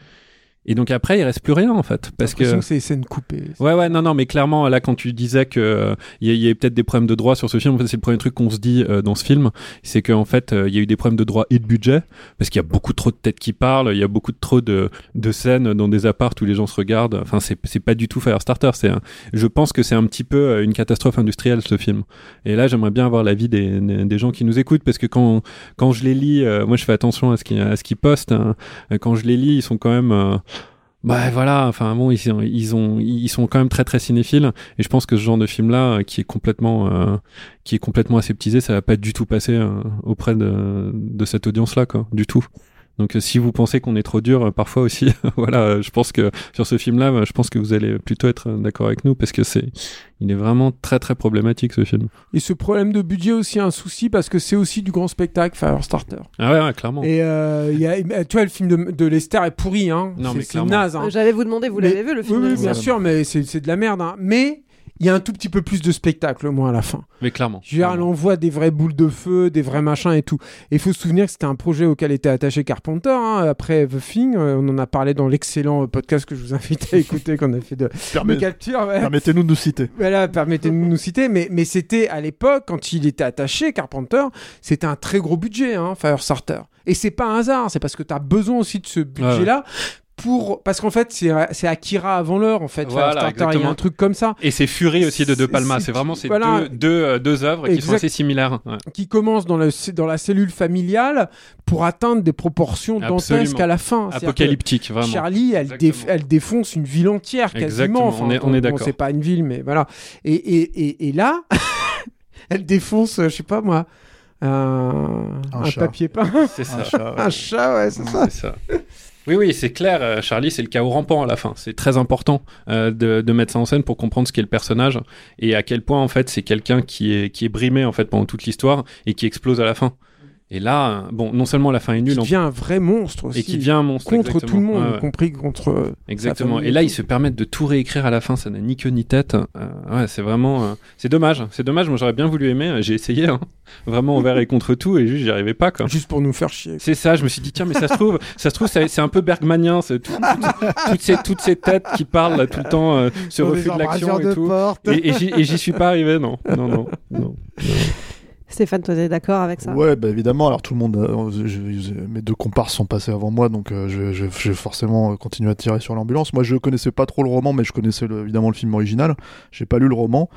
Et 0.71 0.77
donc 0.77 0.93
après, 0.93 1.19
il 1.19 1.25
reste 1.25 1.41
plus 1.41 1.53
rien 1.53 1.73
en 1.73 1.83
fait. 1.83 2.13
Parce 2.17 2.35
que. 2.35 2.45
Que 2.45 2.61
c'est 2.61 2.75
des 2.75 2.81
scènes 2.81 3.05
coupées. 3.05 3.43
Ouais, 3.59 3.75
ouais, 3.75 3.89
non, 3.89 4.03
non, 4.03 4.15
mais 4.15 4.27
clairement, 4.27 4.69
là, 4.69 4.79
quand 4.81 4.95
tu 4.95 5.13
disais 5.13 5.45
que 5.45 5.59
euh, 5.59 5.95
il 6.21 6.29
y, 6.29 6.31
a- 6.31 6.35
y 6.35 6.45
avait 6.45 6.55
peut-être 6.55 6.75
des 6.75 6.85
problèmes 6.85 7.09
de 7.09 7.17
droit 7.17 7.35
sur 7.35 7.51
ce 7.51 7.59
film, 7.59 7.75
en 7.75 7.79
fait, 7.79 7.89
c'est 7.89 7.97
le 7.97 8.01
premier 8.03 8.19
truc 8.19 8.35
qu'on 8.35 8.51
se 8.51 8.59
dit 8.59 8.85
euh, 8.89 9.03
dans 9.03 9.17
ce 9.17 9.25
film, 9.25 9.51
c'est 9.83 10.01
qu'en 10.01 10.25
fait, 10.25 10.53
euh, 10.53 10.69
il 10.69 10.75
y 10.77 10.79
a 10.79 10.81
eu 10.81 10.87
des 10.87 10.95
problèmes 10.97 11.19
de 11.19 11.25
droit 11.25 11.45
et 11.51 11.59
de 11.59 11.67
budget, 11.67 12.03
parce 12.39 12.51
qu'il 12.51 12.61
y 12.61 12.65
a 12.65 12.69
beaucoup 12.69 12.93
trop 12.93 13.11
de 13.11 13.17
têtes 13.17 13.41
qui 13.41 13.53
parlent, 13.53 13.91
il 13.93 13.99
y 13.99 14.05
a 14.05 14.09
beaucoup 14.09 14.31
de 14.31 14.37
trop 14.41 14.61
de, 14.61 14.91
de 15.17 15.33
scènes 15.33 15.73
dans 15.75 15.89
des 15.89 16.07
apparts 16.07 16.35
où 16.41 16.45
les 16.45 16.55
gens 16.55 16.69
se 16.69 16.77
regardent. 16.77 17.19
Enfin, 17.21 17.41
c'est 17.41 17.59
c'est 17.65 17.81
pas 17.81 17.97
du 17.97 18.07
tout 18.07 18.21
Firestarter. 18.21 18.71
C'est, 18.75 18.91
un- 18.91 19.01
je 19.33 19.49
pense 19.49 19.73
que 19.73 19.83
c'est 19.83 19.97
un 19.97 20.05
petit 20.07 20.23
peu 20.25 20.63
une 20.63 20.73
catastrophe 20.73 21.19
industrielle 21.19 21.63
ce 21.63 21.77
film. 21.77 22.05
Et 22.45 22.55
là, 22.55 22.69
j'aimerais 22.69 22.93
bien 22.93 23.07
avoir 23.07 23.25
l'avis 23.25 23.49
des, 23.49 23.81
des, 23.81 24.19
gens 24.19 24.31
qui 24.31 24.45
nous 24.45 24.59
écoutent, 24.61 24.85
parce 24.85 24.99
que 24.99 25.07
quand 25.09 25.43
quand 25.77 25.91
je 25.91 26.05
les 26.05 26.15
lis, 26.15 26.45
moi, 26.67 26.77
je 26.77 26.85
fais 26.85 26.93
attention 26.93 27.33
à 27.33 27.37
ce 27.37 27.43
qu'ils 27.43 27.61
à 27.61 27.75
ce 27.75 27.83
qu'ils 27.83 27.97
postent. 27.97 28.31
hein. 28.33 28.55
Quand 29.01 29.17
je 29.17 29.25
les 29.27 29.37
lis, 29.37 29.57
ils 29.57 29.63
sont 29.63 29.79
quand 29.79 29.91
même 29.91 30.39
bah 31.03 31.31
voilà, 31.31 31.67
enfin 31.67 31.95
bon, 31.97 32.11
ils, 32.11 32.21
ils 32.27 32.75
ont, 32.77 32.99
ils 33.01 33.29
sont 33.29 33.47
quand 33.47 33.59
même 33.59 33.71
très 33.71 33.85
très 33.85 33.99
cinéphiles, 33.99 34.53
et 34.79 34.83
je 34.83 34.89
pense 34.89 35.07
que 35.07 35.17
ce 35.17 35.23
genre 35.23 35.39
de 35.39 35.47
film 35.47 35.71
là, 35.71 36.05
qui 36.05 36.21
est 36.21 36.25
complètement, 36.25 36.93
euh, 36.93 37.17
qui 37.65 37.75
est 37.75 37.79
complètement 37.79 38.19
aseptisé, 38.19 38.61
ça 38.61 38.75
va 38.75 38.83
pas 38.83 38.97
du 38.97 39.15
tout 39.15 39.25
passer 39.25 39.55
euh, 39.55 39.83
auprès 40.03 40.35
de, 40.35 40.91
de 40.93 41.25
cette 41.25 41.47
audience 41.47 41.75
là, 41.75 41.87
quoi, 41.87 42.07
du 42.13 42.27
tout. 42.27 42.45
Donc 43.01 43.17
euh, 43.17 43.21
si 43.21 43.39
vous 43.39 43.51
pensez 43.51 43.81
qu'on 43.81 43.97
est 43.97 44.03
trop 44.03 44.21
dur, 44.21 44.45
euh, 44.45 44.51
parfois 44.51 44.83
aussi, 44.83 45.07
voilà, 45.39 45.59
euh, 45.63 45.83
je 45.83 45.89
pense 45.91 46.13
que 46.13 46.31
sur 46.53 46.67
ce 46.67 46.77
film 46.77 46.99
là, 46.99 47.25
je 47.25 47.33
pense 47.33 47.49
que 47.49 47.59
vous 47.59 47.73
allez 47.73 47.99
plutôt 47.99 48.29
être 48.29 48.51
d'accord 48.51 48.89
avec 48.89 49.07
nous, 49.07 49.15
parce 49.15 49.33
que 49.33 49.43
c'est, 49.43 49.65
il 50.21 50.31
est 50.31 50.35
vraiment 50.35 50.71
très 50.71 50.99
très 50.99 51.15
problématique 51.15 51.73
ce 51.73 51.85
film. 51.85 52.09
Et 52.35 52.41
ce 52.41 52.53
problème 52.53 52.93
de 52.93 53.01
budget 53.01 53.33
aussi 53.33 53.59
un 53.59 53.71
souci 53.71 54.11
parce 54.11 54.29
que 54.29 54.39
c'est 54.39 54.55
aussi 54.55 54.83
du 54.83 54.93
grand 54.93 55.09
spectacle 55.09 55.57
Firestarter. 55.57 56.17
Ah 56.39 56.53
ouais, 56.53 56.61
ouais 56.63 56.75
clairement. 56.75 57.03
Et 57.03 57.23
euh, 57.23 57.71
il 57.73 57.79
y 57.81 57.87
a, 57.87 58.25
tu 58.27 58.37
vois, 58.37 58.45
le 58.45 58.51
film 58.51 58.69
de, 58.69 58.91
de 58.93 59.07
Lester 59.07 59.41
est 59.47 59.51
pourri, 59.51 59.91
hein. 59.91 60.13
Non, 60.19 60.35
mais 60.35 60.43
c'est 60.43 60.51
clairement. 60.51 60.71
naze. 60.71 60.95
hein. 60.95 61.09
J'allais 61.09 61.33
vous 61.33 61.45
demander, 61.45 61.71
vous 61.71 61.81
l'avez 61.81 62.03
vu 62.03 62.15
le 62.15 62.23
film 62.23 62.43
Oui, 62.45 62.61
bien? 62.61 62.75
sûr, 62.75 63.01
mais 63.01 63.25
c'est 63.25 63.45
c'est 63.45 63.61
de 63.63 63.69
la 63.69 63.77
merde. 63.77 64.03
hein. 64.03 64.15
Mais 64.19 64.63
il 65.01 65.07
y 65.07 65.09
a 65.09 65.15
un 65.15 65.21
tout 65.21 65.33
petit 65.33 65.49
peu 65.49 65.63
plus 65.63 65.81
de 65.81 65.91
spectacle, 65.93 66.47
au 66.47 66.53
moins, 66.53 66.69
à 66.69 66.73
la 66.73 66.83
fin. 66.83 67.03
Mais 67.23 67.31
clairement. 67.31 67.61
Je 67.65 67.73
veux 67.77 67.83
dire, 67.83 67.91
elle 67.95 68.03
envoie 68.03 68.37
des 68.37 68.51
vraies 68.51 68.71
boules 68.71 68.95
de 68.95 69.09
feu, 69.09 69.51
des 69.51 69.63
vrais 69.63 69.81
machins 69.83 70.13
et 70.13 70.23
tout. 70.23 70.37
Et 70.71 70.77
il 70.77 70.79
faut 70.79 70.93
se 70.93 71.01
souvenir 71.01 71.25
que 71.27 71.33
c'était 71.33 71.47
un 71.47 71.55
projet 71.55 71.87
auquel 71.87 72.13
était 72.13 72.29
attaché 72.29 72.65
Carpenter. 72.65 73.11
hein, 73.11 73.47
après 73.49 73.87
The 73.87 73.99
Thing, 73.99 74.37
Euh, 74.37 74.57
on 74.61 74.69
en 74.69 74.79
a 74.79 74.87
parlé 74.87 75.15
dans 75.15 75.27
l'excellent 75.27 75.85
euh, 75.85 75.87
podcast 75.87 76.27
que 76.27 76.35
je 76.35 76.43
vous 76.43 76.55
invite 76.55 76.93
à 76.93 76.97
écouter, 76.99 77.37
qu'on 77.37 77.53
a 77.55 77.61
fait 77.61 77.77
de, 77.77 77.89
Permet- 78.13 78.35
de 78.35 78.41
capture. 78.41 78.87
ouais. 78.87 79.01
Permettez-nous 79.01 79.43
de 79.43 79.49
nous 79.49 79.55
citer. 79.55 79.89
Voilà, 79.97 80.29
permettez-nous 80.29 80.85
de 80.85 80.91
nous 80.91 80.97
citer, 80.97 81.29
mais, 81.29 81.49
mais 81.51 81.65
c'était 81.65 82.09
à 82.09 82.21
l'époque, 82.21 82.65
quand 82.67 82.93
il 82.93 83.07
était 83.07 83.25
attaché, 83.25 83.73
Carpenter, 83.73 84.25
c'était 84.61 84.87
un 84.87 84.97
très 84.97 85.19
gros 85.19 85.37
budget, 85.37 85.77
hein, 85.77 85.95
Firestarter. 85.95 86.61
Et 86.87 86.95
c'est 86.95 87.11
pas 87.11 87.27
un 87.27 87.39
hasard, 87.39 87.71
c'est 87.71 87.79
parce 87.79 87.97
que 87.97 88.03
tu 88.03 88.13
as 88.13 88.19
besoin 88.19 88.59
aussi 88.59 88.81
de 88.81 88.87
ce 88.87 89.01
budget-là 89.01 89.65
pour 90.23 90.63
parce 90.63 90.81
qu'en 90.81 90.91
fait 90.91 91.13
c'est 91.13 91.67
Akira 91.67 92.17
avant 92.17 92.39
l'heure 92.39 92.63
en 92.63 92.69
fait 92.69 92.87
Voilà, 92.89 93.31
il 93.35 93.61
y 93.61 93.65
a 93.65 93.69
un 93.69 93.75
truc 93.75 93.97
comme 93.97 94.15
ça 94.15 94.35
Et 94.43 94.51
c'est 94.51 94.67
Fury 94.67 95.05
aussi 95.07 95.25
de 95.25 95.35
De 95.35 95.47
Palma. 95.47 95.81
C'est- 95.81 95.93
vraiment 95.93 96.15
ces 96.15 96.29
voilà. 96.29 96.61
deux, 96.63 96.69
deux, 96.69 96.89
euh, 97.05 97.19
deux 97.19 97.45
œuvres 97.45 97.69
qui 97.69 97.81
sont 97.81 97.95
assez 97.95 98.09
similaires. 98.09 98.61
Ouais. 98.67 98.77
qui 98.93 99.09
commence 99.09 99.47
dans, 99.47 99.57
le, 99.57 99.71
dans 99.93 100.07
la 100.07 100.19
cellule 100.19 100.51
familiale 100.51 101.31
pour 101.65 101.85
atteindre 101.85 102.23
des 102.23 102.33
proportions 102.33 103.01
dantesques 103.01 103.59
à 103.61 103.67
la 103.67 103.79
fin. 103.79 104.11
Apocalyptique, 104.13 104.91
vraiment. 104.91 105.07
Charlie, 105.07 105.53
elle, 105.55 105.63
Exactement. 105.73 105.91
déf- 105.93 106.05
elle 106.09 106.27
défonce 106.27 106.75
une 106.77 106.85
ville 106.85 107.09
entière 107.09 107.53
quasiment. 107.53 107.67
Exactement, 107.67 108.07
Enfin, 108.09 108.25
on 108.27 108.31
est- 108.31 108.41
on 108.43 108.55
est 108.55 108.61
d'accord. 108.61 108.81
c'est 108.83 108.93
pas 108.93 109.11
une 109.11 109.21
ville, 109.21 109.45
mais 109.45 109.63
voilà. 109.63 109.87
Et, 110.25 110.35
et, 110.35 110.63
et, 110.89 111.09
et 111.09 111.13
là, 111.13 111.43
elle 112.51 112.65
défonce, 112.67 113.19
euh, 113.19 113.29
je 113.29 113.37
sais 113.37 113.43
pas 113.43 113.61
moi, 113.61 113.87
un, 114.43 114.49
Un 115.53 115.61
un 115.61 115.65
chat. 115.65 115.81
papier 115.81 116.09
peint. 116.09 116.31
C'est 116.55 116.65
ça. 116.65 116.79
Un 116.79 116.85
chat, 116.85 116.99
ouais. 117.15 117.21
un 117.27 117.31
chat, 117.31 117.75
ouais, 117.77 117.91
c'est 117.91 118.09
ça. 118.09 118.27
C'est 118.31 118.41
ça. 118.41 118.55
Oui, 119.27 119.37
oui, 119.37 119.53
c'est 119.53 119.73
clair. 119.73 120.03
euh, 120.03 120.23
Charlie, 120.23 120.51
c'est 120.51 120.63
le 120.63 120.69
chaos 120.69 120.89
rampant 120.89 121.23
à 121.23 121.27
la 121.27 121.37
fin. 121.37 121.53
C'est 121.57 121.75
très 121.75 121.97
important 121.97 122.43
euh, 122.69 122.91
de, 122.91 123.33
mettre 123.33 123.53
ça 123.53 123.59
en 123.59 123.67
scène 123.67 123.83
pour 123.83 123.97
comprendre 123.97 124.27
ce 124.27 124.33
qu'est 124.33 124.41
le 124.41 124.49
personnage 124.49 124.99
et 125.39 125.55
à 125.55 125.63
quel 125.63 125.83
point 125.83 126.01
en 126.03 126.09
fait 126.09 126.29
c'est 126.29 126.43
quelqu'un 126.43 126.83
qui 126.83 127.15
est 127.15 127.31
qui 127.31 127.45
est 127.45 127.49
brimé 127.49 127.85
en 127.85 127.93
fait 127.93 128.07
pendant 128.07 128.25
toute 128.25 128.45
l'histoire 128.45 128.85
et 129.07 129.15
qui 129.15 129.27
explose 129.27 129.61
à 129.61 129.65
la 129.65 129.75
fin. 129.75 129.95
Et 130.53 130.59
là, 130.59 131.05
bon, 131.13 131.33
non 131.33 131.45
seulement 131.47 131.71
la 131.71 131.79
fin 131.79 131.93
est 131.95 131.99
Qui 131.99 132.03
nulle, 132.03 132.19
en- 132.19 132.23
devient 132.23 132.35
un 132.35 132.51
vrai 132.51 132.81
monstre 132.81 133.27
aussi. 133.27 133.39
et 133.39 133.43
qui 133.45 133.57
devient 133.57 133.71
un 133.71 133.83
monstre 133.85 134.11
contre 134.11 134.31
exactement. 134.31 134.51
tout 134.51 134.57
le 134.57 134.63
monde, 134.67 134.83
Ouais, 134.85 134.91
ouais. 134.91 134.97
y 134.97 135.01
compris 135.01 135.33
contre. 135.33 135.69
euh, 135.71 135.93
Exactement. 136.09 136.59
Et 136.61 136.73
là, 136.73 136.83
ils 136.83 136.91
se 136.91 137.03
permettent 137.03 137.37
de 137.37 137.45
tout 137.45 137.67
réécrire 137.67 138.05
à 138.05 138.11
la 138.11 138.21
fin. 138.21 138.35
Ça 138.35 138.51
n'a 138.51 138.59
ni 138.59 138.75
queue 138.75 138.91
ni 138.91 139.05
tête. 139.05 139.35
Euh, 139.37 139.69
ouais, 139.97 140.09
c'est 140.09 140.23
vraiment. 140.23 140.65
euh, 140.65 140.75
c'est 140.97 141.09
dommage. 141.09 141.45
C'est 141.53 141.63
dommage. 141.63 141.89
Moi, 141.89 141.99
j'aurais 141.99 142.13
bien 142.15 142.27
voulu 142.27 142.49
aimer. 142.51 142.79
J'ai 142.83 142.95
essayé. 142.95 143.29
hein. 143.29 143.39
Vraiment 143.87 144.17
envers 144.17 144.37
et 144.39 144.47
contre 144.47 144.75
tout. 144.75 144.99
Et 144.99 145.07
juste, 145.07 145.23
j'y 145.23 145.31
arrivais 145.31 145.55
pas. 145.55 145.71
Quoi. 145.71 145.87
Juste 145.87 146.09
pour 146.09 146.21
nous 146.21 146.33
faire 146.33 146.49
chier. 146.49 146.79
C'est 146.81 146.97
ça. 146.97 147.15
Je 147.15 147.23
me 147.23 147.29
suis 147.29 147.41
dit, 147.41 147.53
tiens, 147.53 147.67
mais 147.67 147.75
ça 147.75 147.87
se 147.87 147.95
trouve, 147.95 148.19
ça 148.37 148.51
se 148.51 148.55
trouve, 148.57 148.67
c'est 148.67 148.99
un 149.01 149.07
peu 149.09 149.21
Bergmanien. 149.21 149.81
C'est 149.83 150.01
tout- 150.01 150.11
tout- 150.13 150.67
toutes 150.91 151.01
ces 151.01 151.17
toutes 151.25 151.41
ces 151.41 151.55
têtes 151.55 151.87
qui 151.97 152.05
parlent 152.05 152.37
là, 152.37 152.49
tout 152.49 152.59
le 152.59 152.69
temps, 152.69 152.97
euh, 152.99 153.11
ce 153.29 153.43
refus 153.43 153.71
de 153.71 153.79
l'action 153.79 154.19
et 154.19 154.35
tout. 154.35 154.49
porte. 154.49 154.89
Et, 154.89 155.11
et 155.11 155.45
j'y- 155.45 155.59
suis 155.59 155.71
pas 155.71 155.91
arrivé. 155.91 156.19
Non, 156.19 156.39
non, 156.57 156.67
non. 156.67 156.87
non. 157.13 157.37
Stéphane, 158.51 158.83
toi, 158.83 158.97
t'es 158.97 159.09
d'accord 159.09 159.41
avec 159.41 159.61
ça? 159.61 159.73
Ouais, 159.73 159.95
bah 159.95 160.09
évidemment. 160.09 160.49
Alors 160.49 160.61
tout 160.61 160.75
le 160.75 160.81
monde, 160.81 160.97
euh, 160.97 162.07
mes 162.09 162.21
deux 162.21 162.35
comparses 162.35 162.75
sont 162.75 162.85
passés 162.85 163.13
avant 163.13 163.31
moi, 163.31 163.49
donc 163.49 163.71
euh, 163.71 163.89
je, 163.89 164.25
vais 164.25 164.55
forcément 164.55 165.13
euh, 165.13 165.17
continuer 165.17 165.51
à 165.51 165.55
tirer 165.55 165.79
sur 165.79 165.95
l'ambulance. 165.95 166.33
Moi, 166.33 166.43
je 166.43 166.57
connaissais 166.57 166.91
pas 166.91 167.07
trop 167.07 167.23
le 167.23 167.31
roman, 167.31 167.53
mais 167.53 167.63
je 167.63 167.73
connaissais 167.73 168.07
évidemment 168.07 168.49
le 168.49 168.55
film 168.55 168.75
original. 168.75 169.15
J'ai 169.53 169.67
pas 169.67 169.79
lu 169.79 169.89
le 169.89 169.95
roman. 169.95 170.29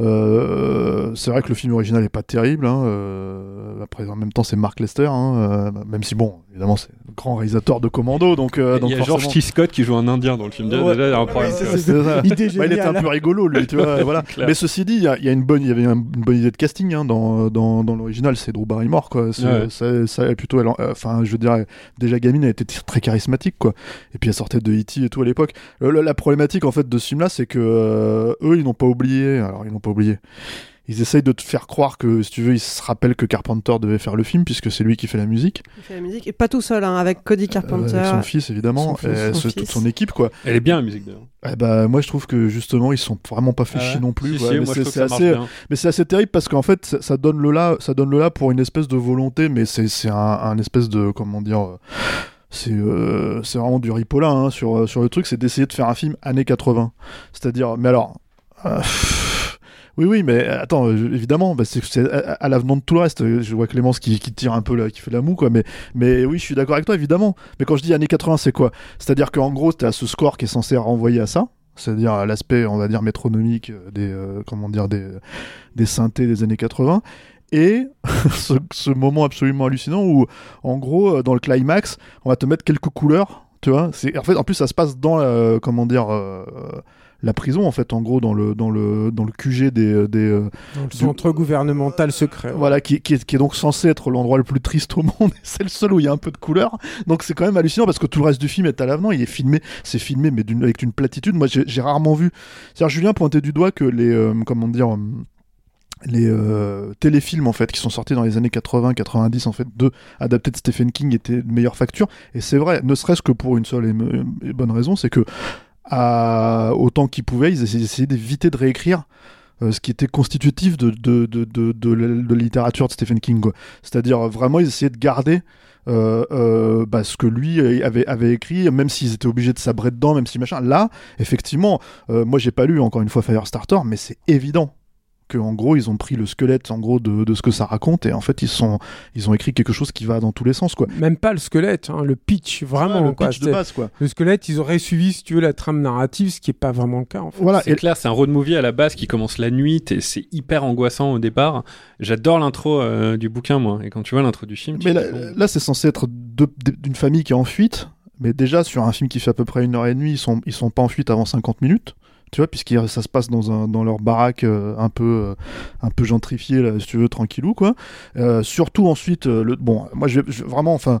Euh, 0.00 1.14
c'est 1.14 1.30
vrai 1.30 1.42
que 1.42 1.48
le 1.48 1.54
film 1.54 1.72
original 1.74 2.02
est 2.04 2.08
pas 2.08 2.22
terrible. 2.22 2.66
Hein, 2.66 2.82
euh, 2.84 3.82
après, 3.82 4.08
en 4.08 4.16
même 4.16 4.32
temps, 4.32 4.42
c'est 4.42 4.56
Mark 4.56 4.80
Lester, 4.80 5.06
hein, 5.06 5.34
euh, 5.36 5.70
même 5.86 6.02
si 6.02 6.14
bon, 6.14 6.34
évidemment, 6.50 6.76
c'est 6.76 6.88
le 7.06 7.14
grand 7.16 7.36
réalisateur 7.36 7.80
de 7.80 7.88
Commando, 7.88 8.36
donc. 8.36 8.58
euh, 8.58 8.74
Il 8.76 8.80
donc 8.80 8.90
y 8.90 8.94
a 8.94 9.02
George 9.02 9.28
T. 9.28 9.40
Scott 9.40 9.70
qui 9.70 9.84
joue 9.84 9.96
un 9.96 10.08
Indien 10.08 10.36
dans 10.36 10.44
le 10.46 10.50
film. 10.50 10.68
Ouais. 10.68 10.94
déjà, 10.94 11.08
il 11.08 11.10
y 11.10 11.14
a 11.14 11.18
un 11.20 11.26
problème. 11.26 11.52
Ouais, 11.52 11.58
tu 11.58 11.64
c'est- 11.78 11.92
vois. 11.92 12.02
c'est 12.04 12.04
ça. 12.04 12.20
Idée 12.24 12.48
Bah, 12.58 12.66
il 12.66 12.72
était 12.72 12.80
un 12.82 12.94
peu 12.94 13.08
rigolo, 13.08 13.48
lui, 13.48 13.66
tu 13.66 13.76
vois. 13.76 14.02
voilà. 14.04 14.22
Mais 14.38 14.54
ceci 14.54 14.84
dit, 14.84 14.94
il 14.96 15.02
y, 15.02 15.08
a- 15.08 15.18
il 15.18 15.24
y 15.24 15.28
a 15.28 15.32
une 15.32 15.42
bonne, 15.42 15.62
il 15.62 15.68
y 15.68 15.70
avait 15.70 15.84
un- 15.86 15.92
une 15.94 16.02
bonne 16.24 16.36
idée 16.36 16.50
de 16.50 16.56
casting 16.56 16.94
hein, 16.94 17.04
dans, 17.04 17.48
dans, 17.50 17.84
dans 17.84 17.94
l'original. 17.96 18.36
C'est 18.36 18.52
Drew 18.52 18.66
Barrymore, 18.66 19.08
quoi. 19.10 19.32
C'est- 19.32 19.44
Ouais. 19.50 20.06
Ça, 20.06 20.34
plutôt, 20.34 20.58
euh, 20.60 20.72
enfin, 20.90 21.20
je 21.24 21.32
veux 21.32 21.38
dire, 21.38 21.64
déjà 21.98 22.18
gamine, 22.18 22.44
elle 22.44 22.50
était 22.50 22.64
très 22.64 23.00
charismatique, 23.00 23.56
quoi. 23.58 23.72
Et 24.14 24.18
puis 24.18 24.28
elle 24.30 24.34
sortait 24.34 24.60
de 24.60 24.72
E.T. 24.72 25.04
et 25.04 25.08
tout 25.08 25.22
à 25.22 25.24
l'époque. 25.24 25.52
La, 25.80 25.90
la 26.02 26.14
problématique, 26.14 26.64
en 26.64 26.70
fait, 26.72 26.88
de 26.88 26.98
ce 26.98 27.08
film-là, 27.08 27.28
c'est 27.28 27.46
que 27.46 27.58
euh, 27.60 28.34
eux, 28.42 28.56
ils 28.58 28.64
n'ont 28.64 28.74
pas 28.74 28.86
oublié. 28.86 29.38
Alors, 29.38 29.64
ils 29.66 29.72
n'ont 29.72 29.80
pas 29.80 29.89
oublié. 29.90 30.18
Ils 30.88 31.00
essayent 31.02 31.22
de 31.22 31.30
te 31.30 31.42
faire 31.42 31.68
croire 31.68 31.98
que, 31.98 32.20
si 32.20 32.32
tu 32.32 32.42
veux, 32.42 32.52
ils 32.54 32.58
se 32.58 32.82
rappellent 32.82 33.14
que 33.14 33.24
Carpenter 33.26 33.74
devait 33.80 33.98
faire 33.98 34.16
le 34.16 34.24
film, 34.24 34.44
puisque 34.44 34.72
c'est 34.72 34.82
lui 34.82 34.96
qui 34.96 35.06
fait 35.06 35.18
la 35.18 35.26
musique. 35.26 35.62
Il 35.76 35.84
fait 35.84 35.94
la 35.94 36.00
musique, 36.00 36.26
et 36.26 36.32
pas 36.32 36.48
tout 36.48 36.60
seul, 36.60 36.82
hein, 36.82 36.96
avec 36.96 37.22
Cody 37.22 37.46
Carpenter. 37.46 37.94
Euh, 37.94 37.98
avec 38.00 38.10
son 38.10 38.22
fils, 38.22 38.50
évidemment. 38.50 38.82
Son 38.88 38.96
fils, 38.96 39.08
et 39.18 39.32
son 39.32 39.34
ce- 39.34 39.48
fils. 39.48 39.54
toute 39.54 39.68
son 39.70 39.86
équipe, 39.86 40.10
quoi. 40.10 40.30
Elle 40.44 40.56
est 40.56 40.60
bien 40.60 40.76
la 40.76 40.82
musique 40.82 41.04
d'ailleurs. 41.04 41.26
Eh 41.48 41.54
bah, 41.56 41.86
moi 41.88 42.00
je 42.02 42.08
trouve 42.08 42.26
que 42.26 42.48
justement 42.48 42.92
ils 42.92 42.98
sont 42.98 43.16
vraiment 43.30 43.52
pas 43.54 43.64
fait 43.64 43.78
Ah 43.80 43.82
ouais 43.84 43.90
chier 43.92 44.00
non 44.00 44.12
plus. 44.12 44.36
Si, 44.36 44.44
ouais, 44.44 44.50
si, 44.66 44.78
mais 44.78 44.84
c'est 44.84 45.00
assez, 45.00 45.30
bien. 45.30 45.46
mais 45.70 45.76
c'est 45.76 45.88
assez 45.88 46.04
terrible 46.04 46.30
parce 46.30 46.48
qu'en 46.48 46.60
fait 46.60 46.84
ça, 46.84 47.00
ça 47.00 47.16
donne 47.16 47.38
le 47.38 47.50
là, 47.50 47.76
ça 47.80 47.94
donne 47.94 48.10
le 48.10 48.18
là 48.18 48.30
pour 48.30 48.50
une 48.50 48.58
espèce 48.60 48.88
de 48.88 48.96
volonté, 48.98 49.48
mais 49.48 49.64
c'est 49.64 49.88
c'est 49.88 50.10
un, 50.10 50.14
un 50.16 50.58
espèce 50.58 50.88
de 50.90 51.12
comment 51.12 51.40
dire. 51.40 51.60
euh, 51.60 51.78
C'est 52.50 52.72
euh, 52.72 53.42
c'est 53.44 53.58
vraiment 53.58 53.78
du 53.78 53.90
ripola 53.92 54.28
hein, 54.28 54.50
sur, 54.50 54.80
euh, 54.80 54.86
sur 54.86 55.00
le 55.02 55.08
truc, 55.08 55.26
c'est 55.26 55.38
d'essayer 55.38 55.66
de 55.66 55.72
faire 55.72 55.88
un 55.88 55.94
film 55.94 56.14
années 56.20 56.44
80. 56.44 56.92
C'est-à-dire, 57.32 57.76
mais 57.78 57.88
alors. 57.88 58.18
euh, 58.66 58.80
oui, 60.00 60.06
oui, 60.06 60.22
mais 60.22 60.46
attends, 60.46 60.86
euh, 60.86 60.94
évidemment, 61.12 61.54
bah, 61.54 61.66
c'est 61.66 61.84
c'est 61.84 62.10
à, 62.10 62.48
l'avenant 62.48 62.76
de 62.76 62.80
tout 62.80 62.94
le 62.94 63.00
reste. 63.00 63.20
Euh, 63.20 63.42
Je 63.42 63.54
vois 63.54 63.66
Clémence 63.66 64.00
qui, 64.00 64.18
tire 64.18 64.54
un 64.54 64.62
peu, 64.62 64.74
là, 64.74 64.88
qui 64.88 65.00
fait 65.00 65.10
la 65.10 65.20
moue, 65.20 65.34
quoi. 65.34 65.50
Mais, 65.50 66.24
oui, 66.24 66.38
je 66.38 66.42
suis 66.42 66.54
d'accord 66.54 66.74
avec 66.74 66.86
toi, 66.86 66.94
évidemment. 66.94 67.36
Mais 67.58 67.66
quand 67.66 67.76
je 67.76 67.82
dis 67.82 67.92
années 67.92 68.06
80, 68.06 68.38
c'est 68.38 68.52
quoi? 68.52 68.72
C'est-à-dire 68.98 69.30
qu'en 69.30 69.52
gros, 69.52 69.74
tu 69.74 69.84
as 69.84 69.92
ce 69.92 70.06
score 70.06 70.38
qui 70.38 70.46
est 70.46 70.48
censé 70.48 70.78
renvoyer 70.78 71.20
à 71.20 71.26
ça, 71.26 71.48
c'est-à-dire 71.76 72.14
à 72.14 72.24
l'aspect, 72.24 72.64
on 72.64 72.78
va 72.78 72.88
dire, 72.88 73.02
métronomique 73.02 73.68
euh, 73.68 73.90
des, 73.90 74.10
euh, 74.10 74.42
comment 74.46 74.70
dire, 74.70 74.88
des, 74.88 75.86
synthés 75.86 76.26
des 76.26 76.42
années 76.42 76.56
80. 76.56 77.02
Et 77.52 77.86
ce, 78.32 78.90
moment 78.90 79.24
absolument 79.24 79.66
hallucinant 79.66 80.02
où, 80.02 80.24
en 80.62 80.78
gros, 80.78 81.18
euh, 81.18 81.22
dans 81.22 81.34
le 81.34 81.40
climax, 81.40 81.98
on 82.24 82.30
va 82.30 82.36
te 82.36 82.46
mettre 82.46 82.64
quelques 82.64 82.88
couleurs, 82.88 83.44
tu 83.60 83.68
vois. 83.68 83.90
C'est, 83.92 84.16
en 84.16 84.22
fait, 84.22 84.36
en 84.36 84.44
plus, 84.44 84.54
ça 84.54 84.66
se 84.66 84.72
passe 84.72 84.96
dans, 84.96 85.58
comment 85.60 85.84
dire, 85.84 86.10
euh, 86.10 86.44
la 87.22 87.32
prison, 87.34 87.66
en 87.66 87.70
fait, 87.72 87.92
en 87.92 88.00
gros, 88.02 88.20
dans 88.20 88.32
le, 88.34 88.54
dans 88.54 88.70
le, 88.70 89.10
dans 89.12 89.24
le 89.24 89.32
QG 89.32 89.70
des, 89.70 90.08
des, 90.08 90.18
euh, 90.18 90.50
Dans 90.74 90.82
le 90.82 90.88
du- 90.88 90.96
centre 90.96 91.30
gouvernemental 91.32 92.12
secret. 92.12 92.52
voilà, 92.56 92.80
qui, 92.80 93.00
qui, 93.00 93.14
est, 93.14 93.24
qui 93.24 93.36
est 93.36 93.38
donc 93.38 93.54
censé 93.54 93.88
être 93.88 94.10
l'endroit 94.10 94.38
le 94.38 94.44
plus 94.44 94.60
triste 94.60 94.96
au 94.96 95.02
monde. 95.02 95.32
C'est 95.42 95.62
le 95.62 95.68
seul 95.68 95.92
où 95.92 96.00
il 96.00 96.04
y 96.04 96.08
a 96.08 96.12
un 96.12 96.16
peu 96.16 96.30
de 96.30 96.36
couleur. 96.38 96.78
Donc 97.06 97.22
c'est 97.22 97.34
quand 97.34 97.44
même 97.44 97.56
hallucinant 97.56 97.84
parce 97.86 97.98
que 97.98 98.06
tout 98.06 98.20
le 98.20 98.26
reste 98.26 98.40
du 98.40 98.48
film 98.48 98.66
est 98.66 98.80
à 98.80 98.86
l'avenant. 98.86 99.10
Il 99.10 99.20
est 99.22 99.26
filmé, 99.26 99.60
c'est 99.84 99.98
filmé, 99.98 100.30
mais 100.30 100.42
d'une- 100.44 100.62
avec 100.62 100.82
une 100.82 100.92
platitude. 100.92 101.34
Moi, 101.34 101.46
j'ai 101.48 101.80
rarement 101.80 102.14
vu. 102.14 102.30
C'est-à-dire, 102.74 102.88
Julien 102.94 103.12
pointait 103.12 103.40
du 103.40 103.52
doigt 103.52 103.70
que 103.72 103.84
les, 103.84 104.08
euh, 104.10 104.32
comment 104.46 104.68
dire, 104.68 104.92
euh, 104.94 104.98
les 106.06 106.26
euh, 106.26 106.94
téléfilms 106.98 107.46
en 107.46 107.52
fait 107.52 107.70
qui 107.70 107.78
sont 107.78 107.90
sortis 107.90 108.14
dans 108.14 108.22
les 108.22 108.38
années 108.38 108.48
80 108.48 108.94
90 108.94 109.46
en 109.46 109.52
fait 109.52 109.68
de 109.76 109.90
adaptés 110.18 110.50
de 110.50 110.56
Stephen 110.56 110.92
King 110.92 111.14
étaient 111.14 111.42
de 111.42 111.52
meilleure 111.52 111.76
facture 111.76 112.08
et 112.32 112.40
c'est 112.40 112.56
vrai 112.56 112.80
ne 112.82 112.94
serait-ce 112.94 113.20
que 113.20 113.32
pour 113.32 113.58
une 113.58 113.66
seule 113.66 113.94
et 114.42 114.52
bonne 114.54 114.70
raison 114.70 114.96
c'est 114.96 115.10
que 115.10 115.26
autant 115.92 117.08
qu'ils 117.08 117.24
pouvaient 117.24 117.52
ils 117.52 117.62
essayaient 117.62 118.06
d'éviter 118.06 118.50
de 118.50 118.56
réécrire 118.56 119.04
euh, 119.62 119.72
ce 119.72 119.80
qui 119.80 119.90
était 119.90 120.06
constitutif 120.06 120.78
de, 120.78 120.90
de, 120.90 121.26
de, 121.26 121.44
de, 121.44 121.92
la 121.92 122.34
littérature 122.34 122.86
de 122.86 122.92
Stephen 122.92 123.20
King. 123.20 123.42
C'est-à-dire 123.82 124.18
euh, 124.18 124.28
vraiment, 124.28 124.58
ils 124.58 124.68
essayaient 124.68 124.90
de 124.90 124.96
garder 124.96 125.42
euh, 125.88 126.86
bah, 126.86 127.04
ce 127.04 127.16
que 127.18 127.26
lui 127.26 127.60
avait, 127.82 128.06
avait 128.06 128.32
écrit, 128.32 128.70
même 128.70 128.88
s'ils 128.88 129.12
étaient 129.12 129.26
obligés 129.26 129.52
de 129.52 129.58
sabrer 129.58 129.90
dedans, 129.90 130.14
même 130.14 130.26
si 130.26 130.38
machin. 130.38 130.60
Là, 130.60 130.88
effectivement, 131.18 131.80
moi 132.08 132.38
j'ai 132.38 132.52
pas 132.52 132.66
lu 132.66 132.80
encore 132.80 133.02
une 133.02 133.08
fois 133.08 133.22
Firestarter, 133.22 133.78
mais 133.84 133.96
c'est 133.96 134.18
évident 134.28 134.74
que 135.30 135.38
en 135.38 135.54
gros 135.54 135.76
ils 135.76 135.88
ont 135.88 135.96
pris 135.96 136.16
le 136.16 136.26
squelette 136.26 136.70
en 136.70 136.78
gros 136.78 137.00
de, 137.00 137.24
de 137.24 137.34
ce 137.34 137.42
que 137.42 137.50
ça 137.50 137.64
raconte 137.64 138.04
et 138.06 138.12
en 138.12 138.20
fait 138.20 138.42
ils 138.42 138.48
sont 138.48 138.78
ils 139.14 139.30
ont 139.30 139.34
écrit 139.34 139.54
quelque 139.54 139.72
chose 139.72 139.92
qui 139.92 140.04
va 140.04 140.20
dans 140.20 140.32
tous 140.32 140.44
les 140.44 140.52
sens 140.52 140.74
quoi. 140.74 140.86
Même 140.98 141.16
pas 141.16 141.32
le 141.32 141.38
squelette, 141.38 141.90
hein, 141.90 142.02
le 142.04 142.16
pitch, 142.16 142.62
vraiment. 142.64 143.00
Ouais, 143.00 143.08
le 143.08 143.12
quoi. 143.12 143.28
pitch 143.28 143.40
de 143.40 143.50
base 143.50 143.72
quoi. 143.72 143.90
Le 144.00 144.08
squelette, 144.08 144.48
ils 144.48 144.58
auraient 144.58 144.78
suivi, 144.78 145.12
si 145.12 145.24
tu 145.24 145.34
veux, 145.34 145.40
la 145.40 145.52
trame 145.52 145.80
narrative, 145.80 146.30
ce 146.30 146.40
qui 146.40 146.50
est 146.50 146.54
pas 146.54 146.72
vraiment 146.72 147.00
le 147.00 147.04
cas, 147.04 147.20
en 147.20 147.30
fait. 147.30 147.42
Voilà 147.42 147.62
C'est 147.62 147.76
clair, 147.76 147.96
c'est 147.96 148.08
un 148.08 148.12
road 148.12 148.30
movie 148.30 148.56
à 148.56 148.62
la 148.62 148.72
base 148.72 148.94
qui 148.94 149.06
commence 149.06 149.38
la 149.38 149.50
nuit, 149.50 149.82
et 149.90 150.00
c'est 150.00 150.26
hyper 150.32 150.64
angoissant 150.64 151.12
au 151.12 151.18
départ. 151.18 151.64
J'adore 151.98 152.38
l'intro 152.38 152.80
euh, 152.80 153.16
du 153.16 153.28
bouquin, 153.28 153.58
moi. 153.58 153.80
Et 153.84 153.90
quand 153.90 154.02
tu 154.02 154.14
vois 154.14 154.22
l'intro 154.22 154.46
du 154.46 154.56
film, 154.56 154.78
Mais 154.84 154.92
là, 154.92 155.04
dis, 155.04 155.12
bon, 155.12 155.32
là, 155.36 155.48
c'est 155.48 155.60
censé 155.60 155.88
être 155.88 156.06
d'une 156.08 156.94
famille 156.94 157.24
qui 157.24 157.32
est 157.32 157.36
en 157.36 157.44
fuite. 157.44 157.88
Mais 158.18 158.34
déjà, 158.34 158.64
sur 158.64 158.84
un 158.84 158.92
film 158.92 159.08
qui 159.08 159.18
fait 159.18 159.30
à 159.30 159.34
peu 159.34 159.46
près 159.46 159.64
une 159.64 159.74
heure 159.74 159.86
et 159.86 159.94
demie, 159.94 160.12
ils 160.12 160.18
sont, 160.18 160.42
ils 160.44 160.52
sont 160.52 160.70
pas 160.70 160.82
en 160.82 160.88
fuite 160.88 161.08
avant 161.08 161.24
50 161.24 161.62
minutes. 161.62 161.94
Tu 162.30 162.40
vois, 162.40 162.48
puisque 162.48 162.74
ça 162.88 163.02
se 163.02 163.08
passe 163.08 163.28
dans, 163.28 163.50
un, 163.50 163.66
dans 163.68 163.82
leur 163.82 163.98
baraque 163.98 164.44
euh, 164.44 164.74
un 164.78 164.88
peu, 164.88 165.04
euh, 165.04 165.34
un 165.82 165.90
peu 165.90 166.04
gentrifiée, 166.04 166.62
là, 166.62 166.78
si 166.78 166.86
tu 166.86 166.96
veux, 166.96 167.08
tranquillou, 167.08 167.54
quoi. 167.54 167.74
Euh, 168.16 168.42
surtout 168.44 168.86
ensuite, 168.88 169.26
euh, 169.26 169.42
le, 169.42 169.56
bon, 169.56 169.86
moi, 169.94 170.06
je, 170.08 170.20
je- 170.28 170.44
vraiment, 170.44 170.74
enfin, 170.74 171.00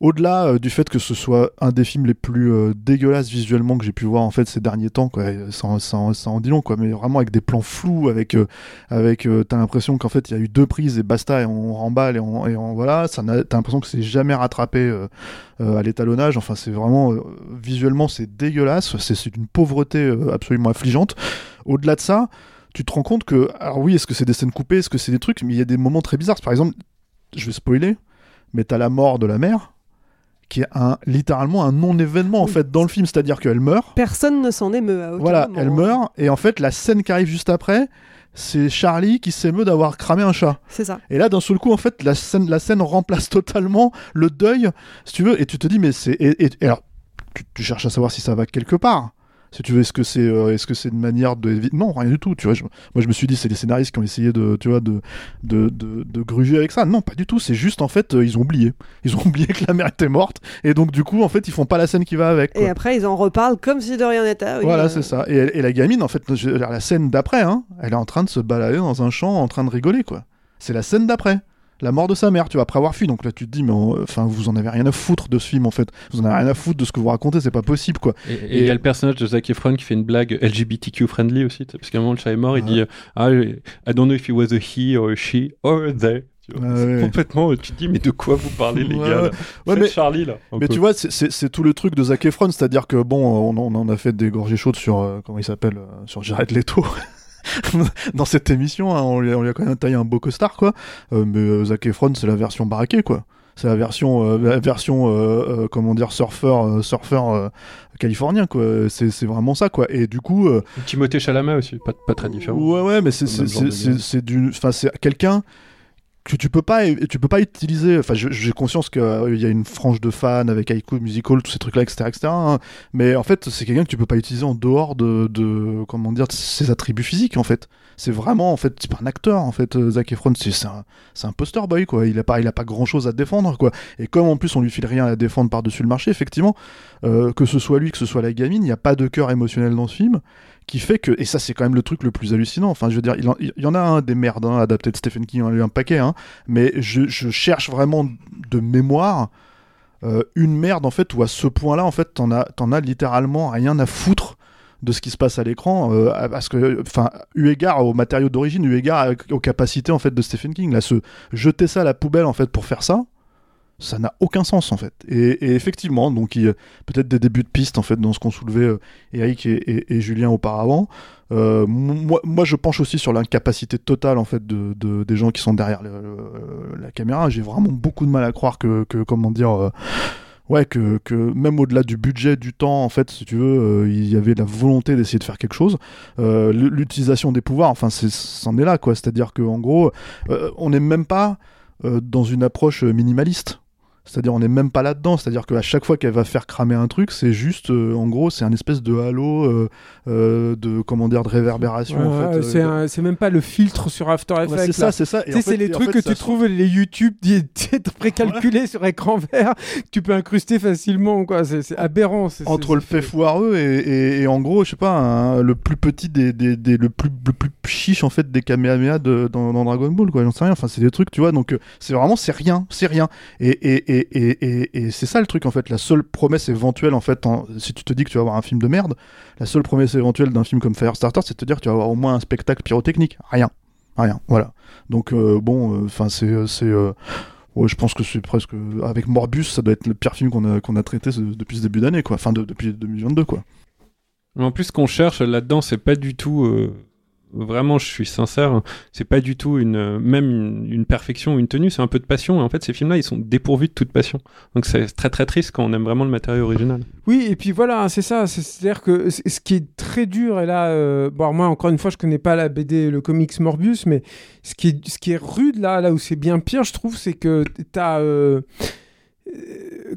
au-delà 0.00 0.46
euh, 0.46 0.58
du 0.58 0.70
fait 0.70 0.88
que 0.88 0.98
ce 0.98 1.14
soit 1.14 1.52
un 1.60 1.70
des 1.70 1.84
films 1.84 2.06
les 2.06 2.14
plus 2.14 2.52
euh, 2.52 2.72
dégueulasses 2.74 3.28
visuellement 3.28 3.78
que 3.78 3.84
j'ai 3.84 3.92
pu 3.92 4.04
voir 4.04 4.22
en 4.22 4.30
fait 4.30 4.48
ces 4.48 4.60
derniers 4.60 4.90
temps, 4.90 5.08
quoi, 5.08 5.24
ça, 5.50 5.78
ça, 5.78 5.98
ça 6.12 6.30
en 6.30 6.40
dit 6.40 6.50
long, 6.50 6.62
quoi, 6.62 6.76
mais 6.76 6.90
vraiment 6.90 7.18
avec 7.18 7.30
des 7.30 7.40
plans 7.40 7.60
flous, 7.60 8.08
avec, 8.08 8.34
euh, 8.34 8.46
avec 8.88 9.26
euh, 9.26 9.44
t'as 9.44 9.56
l'impression 9.56 9.96
qu'en 9.98 10.08
fait 10.08 10.30
il 10.30 10.36
y 10.36 10.40
a 10.40 10.40
eu 10.40 10.48
deux 10.48 10.66
prises 10.66 10.98
et 10.98 11.02
basta, 11.02 11.42
et 11.42 11.46
on 11.46 11.74
remballe 11.74 12.16
et 12.16 12.20
on, 12.20 12.46
et 12.46 12.56
on 12.56 12.74
voilà, 12.74 13.08
ça 13.08 13.22
t'as 13.22 13.56
l'impression 13.56 13.80
que 13.80 13.86
c'est 13.86 14.02
jamais 14.02 14.34
rattrapé 14.34 15.06
à 15.60 15.82
l'étalonnage, 15.82 16.36
enfin 16.36 16.54
c'est 16.54 16.70
vraiment 16.70 17.12
visuellement 17.50 18.08
c'est 18.08 18.36
dégueulasse, 18.36 18.96
c'est 18.98 19.32
d'une 19.32 19.46
pauvreté 19.46 20.12
absolument 20.32 20.70
affligeante. 20.70 21.14
Au-delà 21.64 21.94
de 21.94 22.00
ça, 22.00 22.28
tu 22.74 22.84
te 22.84 22.92
rends 22.92 23.02
compte 23.02 23.24
que, 23.24 23.48
alors 23.60 23.78
oui, 23.78 23.94
est-ce 23.94 24.06
que 24.06 24.14
c'est 24.14 24.24
des 24.24 24.32
scènes 24.32 24.50
coupées, 24.50 24.78
est-ce 24.78 24.90
que 24.90 24.98
c'est 24.98 25.12
des 25.12 25.20
trucs, 25.20 25.42
mais 25.42 25.54
il 25.54 25.56
y 25.56 25.62
a 25.62 25.64
des 25.64 25.76
moments 25.76 26.02
très 26.02 26.16
bizarres. 26.16 26.40
Par 26.42 26.52
exemple, 26.52 26.74
je 27.36 27.46
vais 27.46 27.52
spoiler, 27.52 27.96
mais 28.52 28.64
t'as 28.64 28.78
la 28.78 28.88
mort 28.88 29.18
de 29.18 29.26
la 29.26 29.38
mère, 29.38 29.73
qui 30.48 30.60
est 30.62 30.66
un, 30.72 30.98
littéralement 31.06 31.64
un 31.64 31.72
non-événement 31.72 32.42
en 32.42 32.46
fait 32.46 32.70
dans 32.70 32.82
le 32.82 32.88
film, 32.88 33.06
c'est-à-dire 33.06 33.40
qu'elle 33.40 33.60
meurt. 33.60 33.94
Personne 33.94 34.42
ne 34.42 34.50
s'en 34.50 34.72
émeut 34.72 35.02
à 35.02 35.12
aucun 35.14 35.22
Voilà, 35.22 35.46
moment. 35.48 35.60
elle 35.60 35.70
meurt, 35.70 36.12
et 36.18 36.28
en 36.28 36.36
fait, 36.36 36.60
la 36.60 36.70
scène 36.70 37.02
qui 37.02 37.12
arrive 37.12 37.26
juste 37.26 37.48
après, 37.50 37.88
c'est 38.34 38.68
Charlie 38.68 39.20
qui 39.20 39.30
s'émeut 39.30 39.64
d'avoir 39.64 39.96
cramé 39.96 40.22
un 40.22 40.32
chat. 40.32 40.58
C'est 40.68 40.84
ça. 40.84 40.98
Et 41.10 41.18
là, 41.18 41.28
d'un 41.28 41.40
seul 41.40 41.58
coup, 41.58 41.72
en 41.72 41.76
fait, 41.76 42.02
la 42.02 42.14
scène, 42.14 42.48
la 42.50 42.58
scène 42.58 42.82
remplace 42.82 43.28
totalement 43.30 43.92
le 44.12 44.28
deuil, 44.30 44.68
si 45.04 45.12
tu 45.14 45.22
veux, 45.22 45.40
et 45.40 45.46
tu 45.46 45.58
te 45.58 45.66
dis, 45.68 45.78
mais 45.78 45.92
c'est. 45.92 46.12
Et, 46.12 46.44
et- 46.44 46.50
et 46.60 46.64
alors, 46.66 46.82
tu, 47.34 47.44
tu 47.54 47.62
cherches 47.62 47.86
à 47.86 47.90
savoir 47.90 48.10
si 48.10 48.20
ça 48.20 48.34
va 48.34 48.44
quelque 48.46 48.76
part. 48.76 49.10
Si 49.54 49.62
tu 49.62 49.70
veux, 49.72 49.82
est-ce 49.82 49.92
que 49.92 50.02
c'est 50.02 50.18
euh, 50.20 50.52
est-ce 50.52 50.66
que 50.66 50.74
c'est 50.74 50.88
une 50.88 50.98
manière 50.98 51.36
de 51.36 51.60
non 51.72 51.92
rien 51.92 52.10
du 52.10 52.18
tout. 52.18 52.34
Tu 52.34 52.46
vois, 52.48 52.54
je- 52.54 52.64
moi 52.64 52.70
je 53.02 53.06
me 53.06 53.12
suis 53.12 53.28
dit 53.28 53.36
c'est 53.36 53.48
les 53.48 53.54
scénaristes 53.54 53.92
qui 53.92 54.00
ont 54.00 54.02
essayé 54.02 54.32
de 54.32 54.56
tu 54.58 54.68
vois 54.68 54.80
de 54.80 55.00
de, 55.44 55.68
de, 55.68 56.02
de 56.04 56.22
gruger 56.22 56.56
avec 56.56 56.72
ça. 56.72 56.84
Non, 56.84 57.02
pas 57.02 57.14
du 57.14 57.24
tout. 57.24 57.38
C'est 57.38 57.54
juste 57.54 57.80
en 57.80 57.86
fait 57.88 58.14
euh, 58.14 58.24
ils 58.24 58.36
ont 58.36 58.40
oublié. 58.40 58.72
Ils 59.04 59.14
ont 59.16 59.20
oublié 59.24 59.46
que 59.46 59.64
la 59.68 59.74
mère 59.74 59.86
était 59.88 60.08
morte 60.08 60.40
et 60.64 60.74
donc 60.74 60.90
du 60.90 61.04
coup 61.04 61.22
en 61.22 61.28
fait 61.28 61.46
ils 61.46 61.52
font 61.52 61.66
pas 61.66 61.78
la 61.78 61.86
scène 61.86 62.04
qui 62.04 62.16
va 62.16 62.30
avec. 62.30 62.50
Et 62.56 62.68
après, 62.68 62.96
ils 62.96 63.06
en 63.06 63.14
reparlent 63.16 63.58
comme 63.58 63.80
si 63.80 63.96
de 63.96 64.02
rien 64.04 64.24
n'était. 64.24 64.56
oui, 64.56 64.64
Voilà, 64.64 64.84
euh, 64.84 64.88
c'est 64.88 65.02
ça. 65.02 65.24
Et, 65.28 65.36
et 65.58 65.62
la 65.62 65.72
gamine, 65.72 66.02
en 66.02 66.08
fait, 66.08 66.22
la 66.44 66.80
scène 66.80 67.10
d'après, 67.10 67.42
hein, 67.42 67.64
elle 67.80 67.92
est 67.92 67.96
en 67.96 68.04
train 68.06 68.24
de 68.24 68.28
se 68.30 68.40
balader 68.40 68.78
dans 68.78 69.02
un 69.02 69.10
champ, 69.10 69.40
en 69.40 69.46
train 69.46 69.62
de 69.64 69.70
rigoler, 69.70 70.02
quoi. 70.02 70.24
C'est 70.58 70.72
la 70.72 70.82
scène 70.82 71.06
d'après. 71.06 71.40
La 71.80 71.92
mort 71.92 72.06
de 72.08 72.14
sa 72.14 72.30
mère, 72.30 72.48
tu 72.48 72.56
vois, 72.56 72.62
après 72.62 72.78
avoir 72.78 72.94
fui. 72.94 73.06
Donc 73.06 73.24
là, 73.24 73.32
tu 73.32 73.46
te 73.46 73.50
dis, 73.50 73.62
mais 73.62 73.72
on- 73.72 74.00
enfin, 74.02 74.24
vous 74.26 74.48
en 74.48 74.56
avez 74.56 74.68
rien 74.68 74.86
à 74.86 74.92
foutre 74.92 75.28
de 75.28 75.38
ce 75.38 75.48
film, 75.48 75.66
en 75.66 75.70
fait. 75.70 75.88
Vous 76.12 76.20
en 76.20 76.24
avez 76.24 76.34
rien 76.36 76.46
à 76.46 76.54
foutre 76.54 76.78
de 76.78 76.84
ce 76.84 76.92
que 76.92 77.00
vous 77.00 77.08
racontez, 77.08 77.40
c'est 77.40 77.50
pas 77.50 77.62
possible, 77.62 77.98
quoi. 77.98 78.14
Et 78.28 78.60
il 78.60 78.66
y 78.66 78.70
a 78.70 78.74
le 78.74 78.80
personnage 78.80 79.16
de 79.16 79.26
Zac 79.26 79.50
Efron 79.50 79.74
qui 79.74 79.84
fait 79.84 79.94
une 79.94 80.04
blague 80.04 80.38
LGBTQ 80.40 81.06
friendly 81.06 81.44
aussi, 81.44 81.64
parce 81.64 81.90
qu'à 81.90 81.98
un 81.98 82.00
moment 82.02 82.12
le 82.14 82.18
chat 82.18 82.30
est 82.32 82.36
mort, 82.36 82.56
il 82.56 82.64
dit 82.64 82.80
euh, 82.80 82.86
ah, 83.16 83.30
I 83.32 83.56
don't 83.94 84.06
know 84.06 84.14
if 84.14 84.28
he 84.28 84.32
was 84.32 84.52
a 84.54 84.58
he 84.58 84.96
or 84.96 85.10
a 85.10 85.14
she 85.16 85.52
or 85.62 85.82
a 85.84 85.92
they. 85.92 86.24
Ouais, 86.54 86.60
ouais. 86.68 87.00
complètement, 87.00 87.56
tu 87.56 87.72
te 87.72 87.78
dis 87.78 87.88
mais 87.88 87.98
de 87.98 88.10
quoi 88.10 88.34
vous 88.34 88.50
parlez 88.50 88.84
les 88.84 88.94
Ouais, 88.96 89.08
gars 89.08 89.22
là 89.22 89.30
Ouais, 89.66 89.76
mais- 89.76 89.88
Charlie 89.88 90.26
là. 90.26 90.34
Mais 90.60 90.68
tu 90.68 90.78
vois, 90.78 90.92
c'est- 90.92 91.48
tout 91.48 91.62
le 91.62 91.72
truc 91.72 91.94
de 91.94 92.02
Zac 92.02 92.22
Efron, 92.26 92.50
c'est-à-dire 92.50 92.86
que 92.86 93.02
bon, 93.02 93.24
on, 93.50 93.56
on 93.56 93.74
en 93.74 93.88
a 93.88 93.96
fait 93.96 94.14
des 94.14 94.28
gorgées 94.30 94.58
chaudes 94.58 94.76
sur 94.76 94.98
euh, 95.00 95.20
comment 95.24 95.38
il 95.38 95.44
s'appelle, 95.44 95.78
euh, 95.78 95.86
sur 96.04 96.22
Jared 96.22 96.50
Leto. 96.50 96.84
Dans 98.14 98.24
cette 98.24 98.50
émission, 98.50 98.94
hein, 98.94 99.02
on, 99.02 99.20
lui 99.20 99.32
a, 99.32 99.38
on 99.38 99.42
lui 99.42 99.48
a 99.48 99.52
quand 99.52 99.64
même 99.64 99.76
taillé 99.76 99.94
un 99.94 100.04
beau 100.04 100.20
costard, 100.20 100.56
quoi. 100.56 100.72
Euh, 101.12 101.24
mais 101.26 101.38
euh, 101.38 101.64
Zac 101.64 101.86
Efron, 101.86 102.12
c'est 102.14 102.26
la 102.26 102.36
version 102.36 102.66
baraquée, 102.66 103.02
quoi. 103.02 103.24
C'est 103.56 103.68
la 103.68 103.76
version, 103.76 104.24
euh, 104.24 104.38
la 104.38 104.58
version, 104.58 105.08
euh, 105.08 105.68
comment 105.70 105.94
dire, 105.94 106.10
surfeur, 106.10 106.82
surfeur 106.84 107.50
californien, 108.00 108.46
quoi. 108.46 108.88
C'est 108.88 109.24
vraiment 109.24 109.54
ça, 109.54 109.68
quoi. 109.68 109.86
Et 109.90 110.06
du 110.06 110.20
coup, 110.20 110.48
Timothée 110.86 111.20
Chalamet 111.20 111.54
aussi, 111.54 111.78
pas, 111.84 111.92
pas 112.06 112.14
très 112.14 112.28
différent. 112.28 112.58
Ouais, 112.58 112.80
ouais, 112.80 113.00
mais 113.00 113.10
c'est 113.10 114.24
du, 114.24 114.48
enfin 114.48 114.72
c'est 114.72 114.90
quelqu'un 115.00 115.42
que 116.24 116.36
tu 116.36 116.48
peux 116.48 116.62
pas 116.62 116.86
tu 117.08 117.18
peux 117.18 117.28
pas 117.28 117.40
utiliser. 117.40 117.98
Enfin, 117.98 118.14
j'ai 118.14 118.52
conscience 118.52 118.88
qu'il 118.88 119.02
y 119.36 119.44
a 119.44 119.48
une 119.48 119.66
frange 119.66 120.00
de 120.00 120.10
fans 120.10 120.48
avec 120.48 120.70
Haiku 120.70 120.98
Musical, 120.98 121.42
tous 121.42 121.52
ces 121.52 121.58
trucs-là, 121.58 121.82
etc., 121.82 122.04
etc. 122.08 122.28
hein. 122.30 122.58
Mais 122.94 123.14
en 123.14 123.22
fait, 123.22 123.50
c'est 123.50 123.66
quelqu'un 123.66 123.84
que 123.84 123.90
tu 123.90 123.98
peux 123.98 124.06
pas 124.06 124.16
utiliser 124.16 124.44
en 124.44 124.54
dehors 124.54 124.96
de, 124.96 125.28
de 125.30 125.84
comment 125.84 126.12
dire 126.12 126.26
de 126.26 126.32
ses 126.32 126.70
attributs 126.70 127.02
physiques. 127.02 127.36
En 127.36 127.42
fait, 127.42 127.68
c'est 127.98 128.10
vraiment 128.10 128.52
en 128.52 128.56
fait 128.56 128.74
c'est 128.80 128.90
pas 128.90 128.98
un 129.02 129.06
acteur. 129.06 129.40
En 129.40 129.52
fait, 129.52 129.76
euh, 129.76 129.90
Zac 129.90 130.12
Efron, 130.12 130.32
c'est 130.34 130.66
un 130.66 130.84
un 131.24 131.32
poster 131.32 131.68
boy 131.68 131.84
quoi. 131.84 132.06
Il 132.06 132.18
a 132.18 132.24
pas 132.24 132.40
il 132.40 132.46
a 132.46 132.52
pas 132.52 132.64
grand 132.64 132.86
chose 132.86 133.06
à 133.06 133.12
défendre 133.12 133.58
quoi. 133.58 133.70
Et 133.98 134.06
comme 134.06 134.26
en 134.26 134.38
plus 134.38 134.56
on 134.56 134.62
lui 134.62 134.70
file 134.70 134.86
rien 134.86 135.04
à 135.04 135.16
défendre 135.16 135.50
par 135.50 135.62
dessus 135.62 135.82
le 135.82 135.88
marché, 135.88 136.10
effectivement, 136.10 136.56
euh, 137.04 137.32
que 137.34 137.44
ce 137.44 137.58
soit 137.58 137.78
lui, 137.78 137.90
que 137.90 137.98
ce 137.98 138.06
soit 138.06 138.22
la 138.22 138.32
gamine, 138.32 138.62
il 138.62 138.66
n'y 138.66 138.72
a 138.72 138.78
pas 138.78 138.94
de 138.94 139.08
cœur 139.08 139.30
émotionnel 139.30 139.74
dans 139.76 139.88
ce 139.88 139.96
film 139.96 140.20
qui 140.66 140.78
fait 140.78 140.98
que, 140.98 141.12
et 141.18 141.24
ça 141.24 141.38
c'est 141.38 141.54
quand 141.54 141.64
même 141.64 141.74
le 141.74 141.82
truc 141.82 142.02
le 142.02 142.10
plus 142.10 142.32
hallucinant, 142.32 142.70
enfin 142.70 142.88
je 142.90 142.96
veux 142.96 143.02
dire, 143.02 143.16
il, 143.16 143.52
y 143.56 143.66
en 143.66 143.74
a 143.74 143.80
un 143.80 144.00
des 144.00 144.14
merdes 144.14 144.46
hein, 144.46 144.58
adaptés 144.58 144.90
de 144.90 144.96
Stephen 144.96 145.26
King, 145.26 145.40
il 145.40 145.44
y 145.44 145.46
en 145.46 145.52
a 145.52 145.54
eu 145.54 145.62
un 145.62 145.68
paquet, 145.68 145.98
hein, 145.98 146.14
mais 146.46 146.72
je, 146.76 147.06
cherche 147.08 147.70
vraiment 147.70 148.08
de 148.50 148.60
mémoire 148.60 149.30
euh, 150.02 150.22
une 150.34 150.56
merde 150.56 150.86
en 150.86 150.90
fait 150.90 151.12
où 151.14 151.22
à 151.22 151.26
ce 151.26 151.46
point-là 151.46 151.84
en 151.84 151.90
fait 151.90 152.14
t'en 152.14 152.30
as, 152.30 152.46
as 152.58 152.80
littéralement 152.80 153.50
rien 153.50 153.78
à 153.78 153.86
foutre 153.86 154.36
de 154.82 154.92
ce 154.92 155.00
qui 155.00 155.10
se 155.10 155.16
passe 155.16 155.38
à 155.38 155.44
l'écran 155.44 155.92
euh, 155.92 156.28
parce 156.28 156.48
que 156.48 156.80
enfin 156.82 157.10
eu 157.34 157.48
égard 157.48 157.84
aux 157.84 157.94
matériaux 157.94 158.28
d'origine 158.28 158.64
eu 158.64 158.76
égard 158.76 159.08
aux 159.30 159.40
capacités 159.40 159.92
en 159.92 159.98
fait 159.98 160.12
de 160.12 160.20
Stephen 160.20 160.52
King. 160.52 160.72
Là 160.72 160.82
se 160.82 161.00
jeter 161.32 161.66
ça 161.66 161.80
à 161.80 161.84
la 161.84 161.94
poubelle 161.94 162.26
en 162.26 162.34
fait 162.34 162.50
pour 162.50 162.66
faire 162.66 162.82
ça 162.82 163.04
ça 163.78 163.98
n'a 163.98 164.14
aucun 164.20 164.44
sens 164.44 164.70
en 164.72 164.76
fait. 164.76 164.94
Et, 165.08 165.54
effectivement 165.54 166.10
donc 166.10 166.36
il 166.36 166.42
y 166.42 166.48
a 166.48 166.52
peut-être 166.86 167.08
des 167.08 167.18
débuts 167.18 167.42
de 167.42 167.48
piste 167.48 167.76
en 167.78 167.82
fait 167.82 167.96
dans 168.00 168.12
ce 168.12 168.18
qu'ont 168.20 168.30
soulevé 168.30 168.62
euh, 168.64 168.80
Eric 169.12 169.46
et, 169.46 169.52
et- 169.54 169.94
et 169.94 170.00
Julien 170.00 170.28
auparavant. 170.30 170.88
Euh, 171.32 171.66
moi, 171.66 172.20
moi 172.22 172.44
je 172.44 172.54
penche 172.54 172.80
aussi 172.80 172.98
sur 172.98 173.12
l'incapacité 173.12 173.78
totale 173.78 174.18
en 174.18 174.24
fait 174.24 174.46
de, 174.46 174.74
de- 174.76 175.04
des 175.04 175.16
gens 175.16 175.30
qui 175.30 175.40
sont 175.42 175.54
derrière 175.54 175.80
la 175.82 176.90
caméra. 176.92 177.28
J'ai 177.30 177.40
vraiment 177.42 177.70
beaucoup 177.72 178.04
de 178.06 178.10
mal 178.10 178.22
à 178.24 178.30
croire 178.32 178.58
que, 178.58 178.84
que 178.88 179.02
comment 179.02 179.30
dire 179.30 179.50
euh, 179.50 179.70
ouais 180.50 180.66
que, 180.66 180.98
que 181.02 181.14
même 181.14 181.58
au-delà 181.58 181.82
du 181.82 181.96
budget 181.96 182.36
du 182.36 182.52
temps 182.52 182.84
en 182.84 182.90
fait 182.90 183.10
si 183.10 183.24
tu 183.24 183.36
veux 183.36 183.88
il 183.90 184.06
y 184.06 184.16
avait 184.16 184.34
la 184.34 184.44
volonté 184.44 184.94
d'essayer 184.94 185.18
de 185.18 185.24
faire 185.24 185.38
quelque 185.38 185.54
chose. 185.54 185.78
L'utilisation 186.18 187.32
des 187.32 187.40
pouvoirs 187.40 187.70
enfin 187.70 187.88
c'en 187.90 188.56
est 188.58 188.64
là 188.64 188.78
quoi. 188.78 188.94
C'est 188.94 189.08
à 189.08 189.12
dire 189.12 189.32
que 189.32 189.42
en 189.42 189.58
gros 189.58 189.90
on 190.56 190.70
n'est 190.70 190.80
même 190.80 191.06
pas 191.06 191.38
dans 191.82 192.24
une 192.24 192.42
approche 192.42 192.82
minimaliste 192.84 193.58
c'est-à-dire 194.04 194.34
on 194.34 194.38
n'est 194.38 194.48
même 194.48 194.70
pas 194.70 194.82
là-dedans, 194.82 195.16
c'est-à-dire 195.16 195.46
qu'à 195.46 195.62
chaque 195.62 195.84
fois 195.84 195.96
qu'elle 195.96 196.12
va 196.12 196.24
faire 196.24 196.46
cramer 196.46 196.74
un 196.74 196.88
truc, 196.88 197.10
c'est 197.10 197.32
juste, 197.32 197.70
euh, 197.70 197.94
en 197.94 198.06
gros, 198.06 198.30
c'est 198.30 198.44
un 198.44 198.52
espèce 198.52 198.82
de 198.82 198.96
halo 198.98 199.44
euh, 199.44 199.68
euh, 200.08 200.56
de 200.56 200.82
comment 200.82 201.08
dire 201.08 201.22
de 201.22 201.28
réverbération. 201.28 201.98
en 201.98 202.32
Ouais, 202.36 202.42
fait, 202.42 202.88
c'est 202.88 203.02
même 203.02 203.16
pas 203.16 203.30
le 203.30 203.40
filtre 203.40 203.88
sur 203.90 204.10
After 204.10 204.34
Effects. 204.34 204.58
c'est 204.66 204.72
ça, 204.72 204.92
c'est 204.92 205.04
ça. 205.04 205.24
C'est 205.40 205.56
les 205.56 205.68
en 205.68 205.78
trucs 205.78 205.92
fait, 205.92 206.02
que 206.02 206.08
tu 206.08 206.14
trouves 206.14 206.46
les 206.46 206.66
YouTube 206.66 207.14
précalculés 207.98 208.66
sur 208.66 208.84
écran 208.84 209.18
vert, 209.32 209.54
que 209.54 209.88
tu 209.90 210.02
peux 210.02 210.12
incruster 210.14 210.58
facilement. 210.58 211.24
quoi. 211.24 211.44
C'est 211.44 211.76
aberrant. 211.76 212.28
entre 212.46 212.74
le 212.74 212.80
fait 212.80 213.02
foireux 213.02 213.56
et, 213.56 213.78
et- 213.78 214.20
et 214.22 214.26
en 214.26 214.40
gros, 214.40 214.64
je 214.64 214.70
sais 214.70 214.76
pas, 214.76 215.40
le 215.42 215.54
plus 215.54 215.76
petit 215.76 216.08
des, 216.08 216.32
des, 216.32 216.56
des- 216.56 216.76
le 216.76 216.88
plus 216.90 217.10
le 217.26 217.32
plus 217.32 217.50
chiche 217.66 218.04
en 218.04 218.10
fait 218.10 218.30
des 218.30 218.42
Kamehameha 218.42 218.98
de, 218.98 219.28
dans, 219.32 219.52
dans 219.52 219.64
Dragon 219.64 219.90
Ball 219.90 220.10
quoi. 220.10 220.22
J'en 220.24 220.30
sais 220.30 220.44
rien. 220.44 220.52
Enfin, 220.52 220.68
c'est 220.68 220.80
des 220.80 220.90
trucs, 220.90 221.10
tu 221.10 221.20
vois. 221.20 221.32
Donc 221.32 221.56
c'est 221.80 221.94
vraiment 221.94 222.16
c'est 222.16 222.32
rien, 222.34 222.66
c'est 222.70 222.86
rien. 222.86 223.08
Et 223.40 223.48
et, 223.74 223.93
et, 224.12 224.90
c'est 224.90 225.06
ça 225.06 225.20
le 225.20 225.26
truc 225.26 225.46
en 225.46 225.50
fait. 225.50 225.68
La 225.68 225.78
seule 225.78 226.02
promesse 226.02 226.48
éventuelle 226.48 226.94
en 226.94 227.00
fait, 227.00 227.26
si 227.58 227.72
tu 227.74 227.84
te 227.84 227.92
dis 227.92 228.04
que 228.04 228.10
tu 228.10 228.18
vas 228.18 228.22
avoir 228.22 228.36
un 228.36 228.42
film 228.42 228.60
de 228.60 228.68
merde, 228.68 228.94
la 229.38 229.46
seule 229.46 229.62
promesse 229.62 229.94
éventuelle 229.94 230.30
d'un 230.30 230.44
film 230.44 230.60
comme 230.60 230.74
Firestarter, 230.74 231.20
c'est 231.24 231.34
de 231.34 231.38
te 231.38 231.44
dire 231.44 231.56
que 231.56 231.60
tu 231.62 231.68
vas 231.68 231.74
avoir 231.74 231.90
au 231.90 231.94
moins 231.94 232.14
un 232.14 232.20
spectacle 232.20 232.62
pyrotechnique. 232.62 233.18
Rien, 233.30 233.50
rien. 233.96 234.20
Voilà. 234.28 234.52
Donc 234.90 235.12
euh, 235.12 235.40
bon, 235.40 235.84
enfin 235.84 236.08
c'est 236.08 236.46
c'est 236.46 236.66
euh, 236.66 236.92
je 237.66 237.74
pense 237.76 237.94
que 237.94 238.02
c'est 238.02 238.20
presque 238.20 238.50
avec 238.82 239.06
Morbus, 239.06 239.44
ça 239.44 239.62
doit 239.62 239.72
être 239.74 239.86
le 239.86 239.94
pire 239.94 240.14
film 240.14 240.30
qu'on 240.30 240.44
a 240.56 240.60
qu'on 240.60 240.76
a 240.76 240.82
traité 240.82 241.10
depuis 241.16 241.58
ce 241.58 241.62
début 241.62 241.80
d'année, 241.80 242.02
quoi. 242.02 242.16
Enfin, 242.16 242.32
de- 242.32 242.42
depuis 242.44 242.72
2022, 242.72 243.24
quoi. 243.24 243.44
Mais 244.36 244.44
En 244.44 244.50
plus, 244.50 244.64
ce 244.64 244.72
qu'on 244.72 244.86
cherche 244.88 245.20
là-dedans, 245.20 245.60
c'est 245.60 245.78
pas 245.78 245.94
du 245.94 246.16
tout. 246.16 246.44
euh, 246.44 246.72
Vraiment, 247.36 247.78
je 247.78 247.86
suis 247.86 248.06
sincère, 248.06 248.62
c'est 248.92 249.04
pas 249.04 249.20
du 249.20 249.36
tout 249.36 249.58
une 249.58 249.98
même 249.98 250.30
une, 250.30 250.72
une 250.72 250.84
perfection 250.86 251.34
ou 251.34 251.38
une 251.38 251.48
tenue, 251.48 251.68
c'est 251.70 251.82
un 251.82 251.86
peu 251.88 251.98
de 251.98 252.06
passion. 252.06 252.38
Et 252.40 252.42
en 252.42 252.48
fait, 252.48 252.62
ces 252.64 252.72
films-là, 252.72 252.96
ils 252.96 253.02
sont 253.02 253.16
dépourvus 253.18 253.68
de 253.68 253.72
toute 253.72 253.90
passion. 253.92 254.20
Donc 254.54 254.66
c'est 254.66 254.86
très 254.94 255.10
très 255.10 255.26
triste 255.26 255.50
quand 255.52 255.64
on 255.64 255.72
aime 255.72 255.84
vraiment 255.84 256.04
le 256.04 256.10
matériau 256.10 256.44
original. 256.44 256.80
Oui, 257.06 257.26
et 257.28 257.36
puis 257.36 257.50
voilà, 257.50 257.82
hein, 257.82 257.88
c'est 257.88 258.02
ça. 258.02 258.26
c'est- 258.26 258.42
C'est-à-dire 258.42 258.82
que 258.82 259.10
ce 259.10 259.40
qui 259.40 259.54
est 259.56 259.76
très 259.76 260.06
dur, 260.06 260.40
et 260.40 260.46
là, 260.46 260.68
euh, 260.68 261.10
bon, 261.10 261.32
moi, 261.32 261.46
encore 261.48 261.70
une 261.70 261.78
fois, 261.78 261.90
je 261.90 261.96
connais 261.96 262.18
pas 262.18 262.36
la 262.36 262.48
BD, 262.48 262.90
le 262.90 263.00
comics 263.00 263.38
Morbius, 263.40 263.86
mais 263.86 264.02
ce 264.42 264.54
qui 264.54 264.68
est, 264.68 264.88
ce 264.88 264.98
qui 264.98 265.12
est 265.12 265.20
rude 265.20 265.58
là, 265.58 265.80
là 265.80 265.92
où 265.92 265.98
c'est 265.98 266.16
bien 266.16 266.38
pire, 266.38 266.62
je 266.64 266.72
trouve, 266.72 266.96
c'est 266.96 267.14
que 267.14 267.44
t'as. 267.72 267.98
euh, 268.00 268.40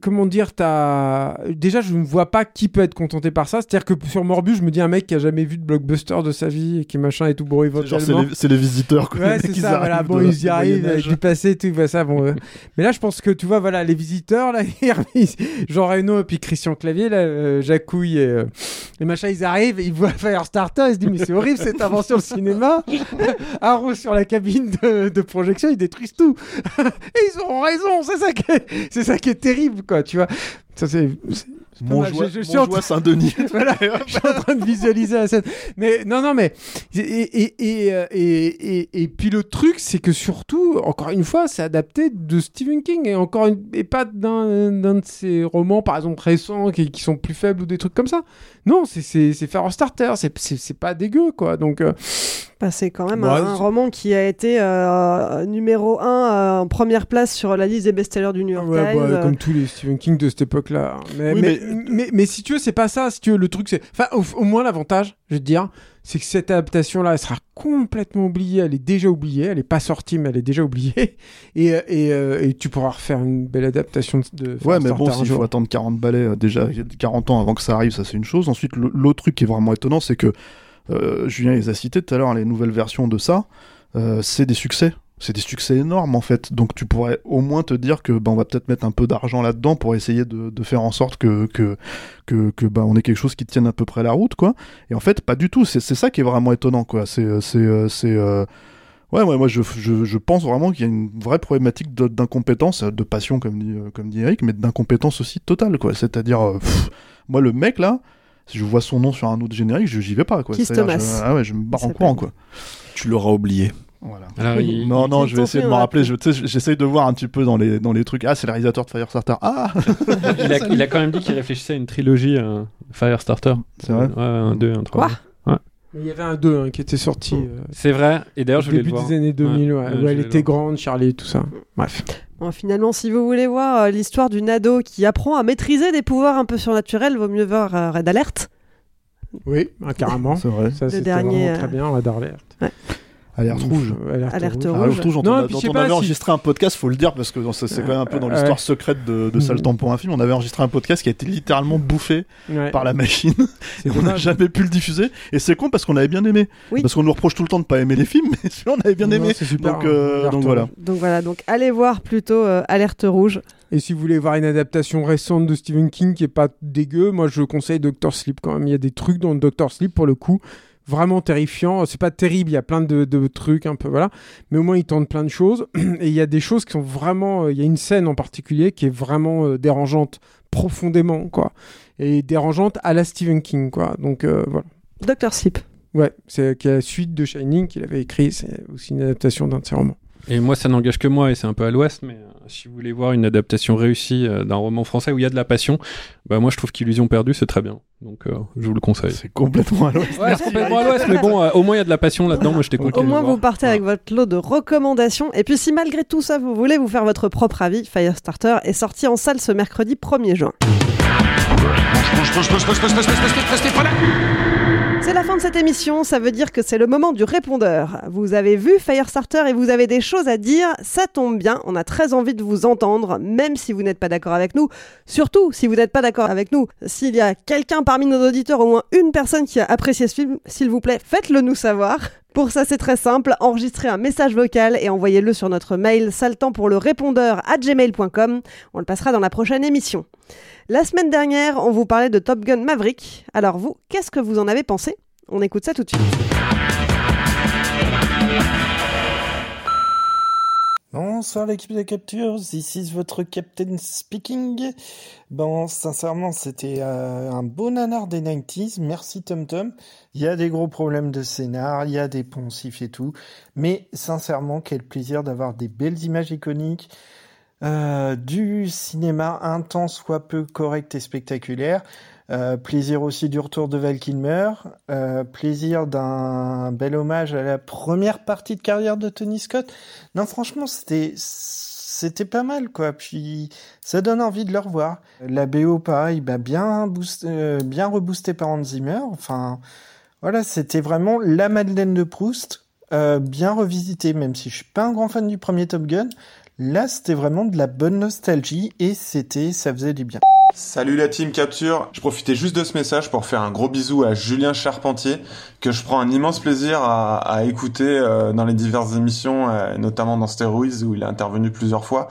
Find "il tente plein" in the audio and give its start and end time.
174.77-175.23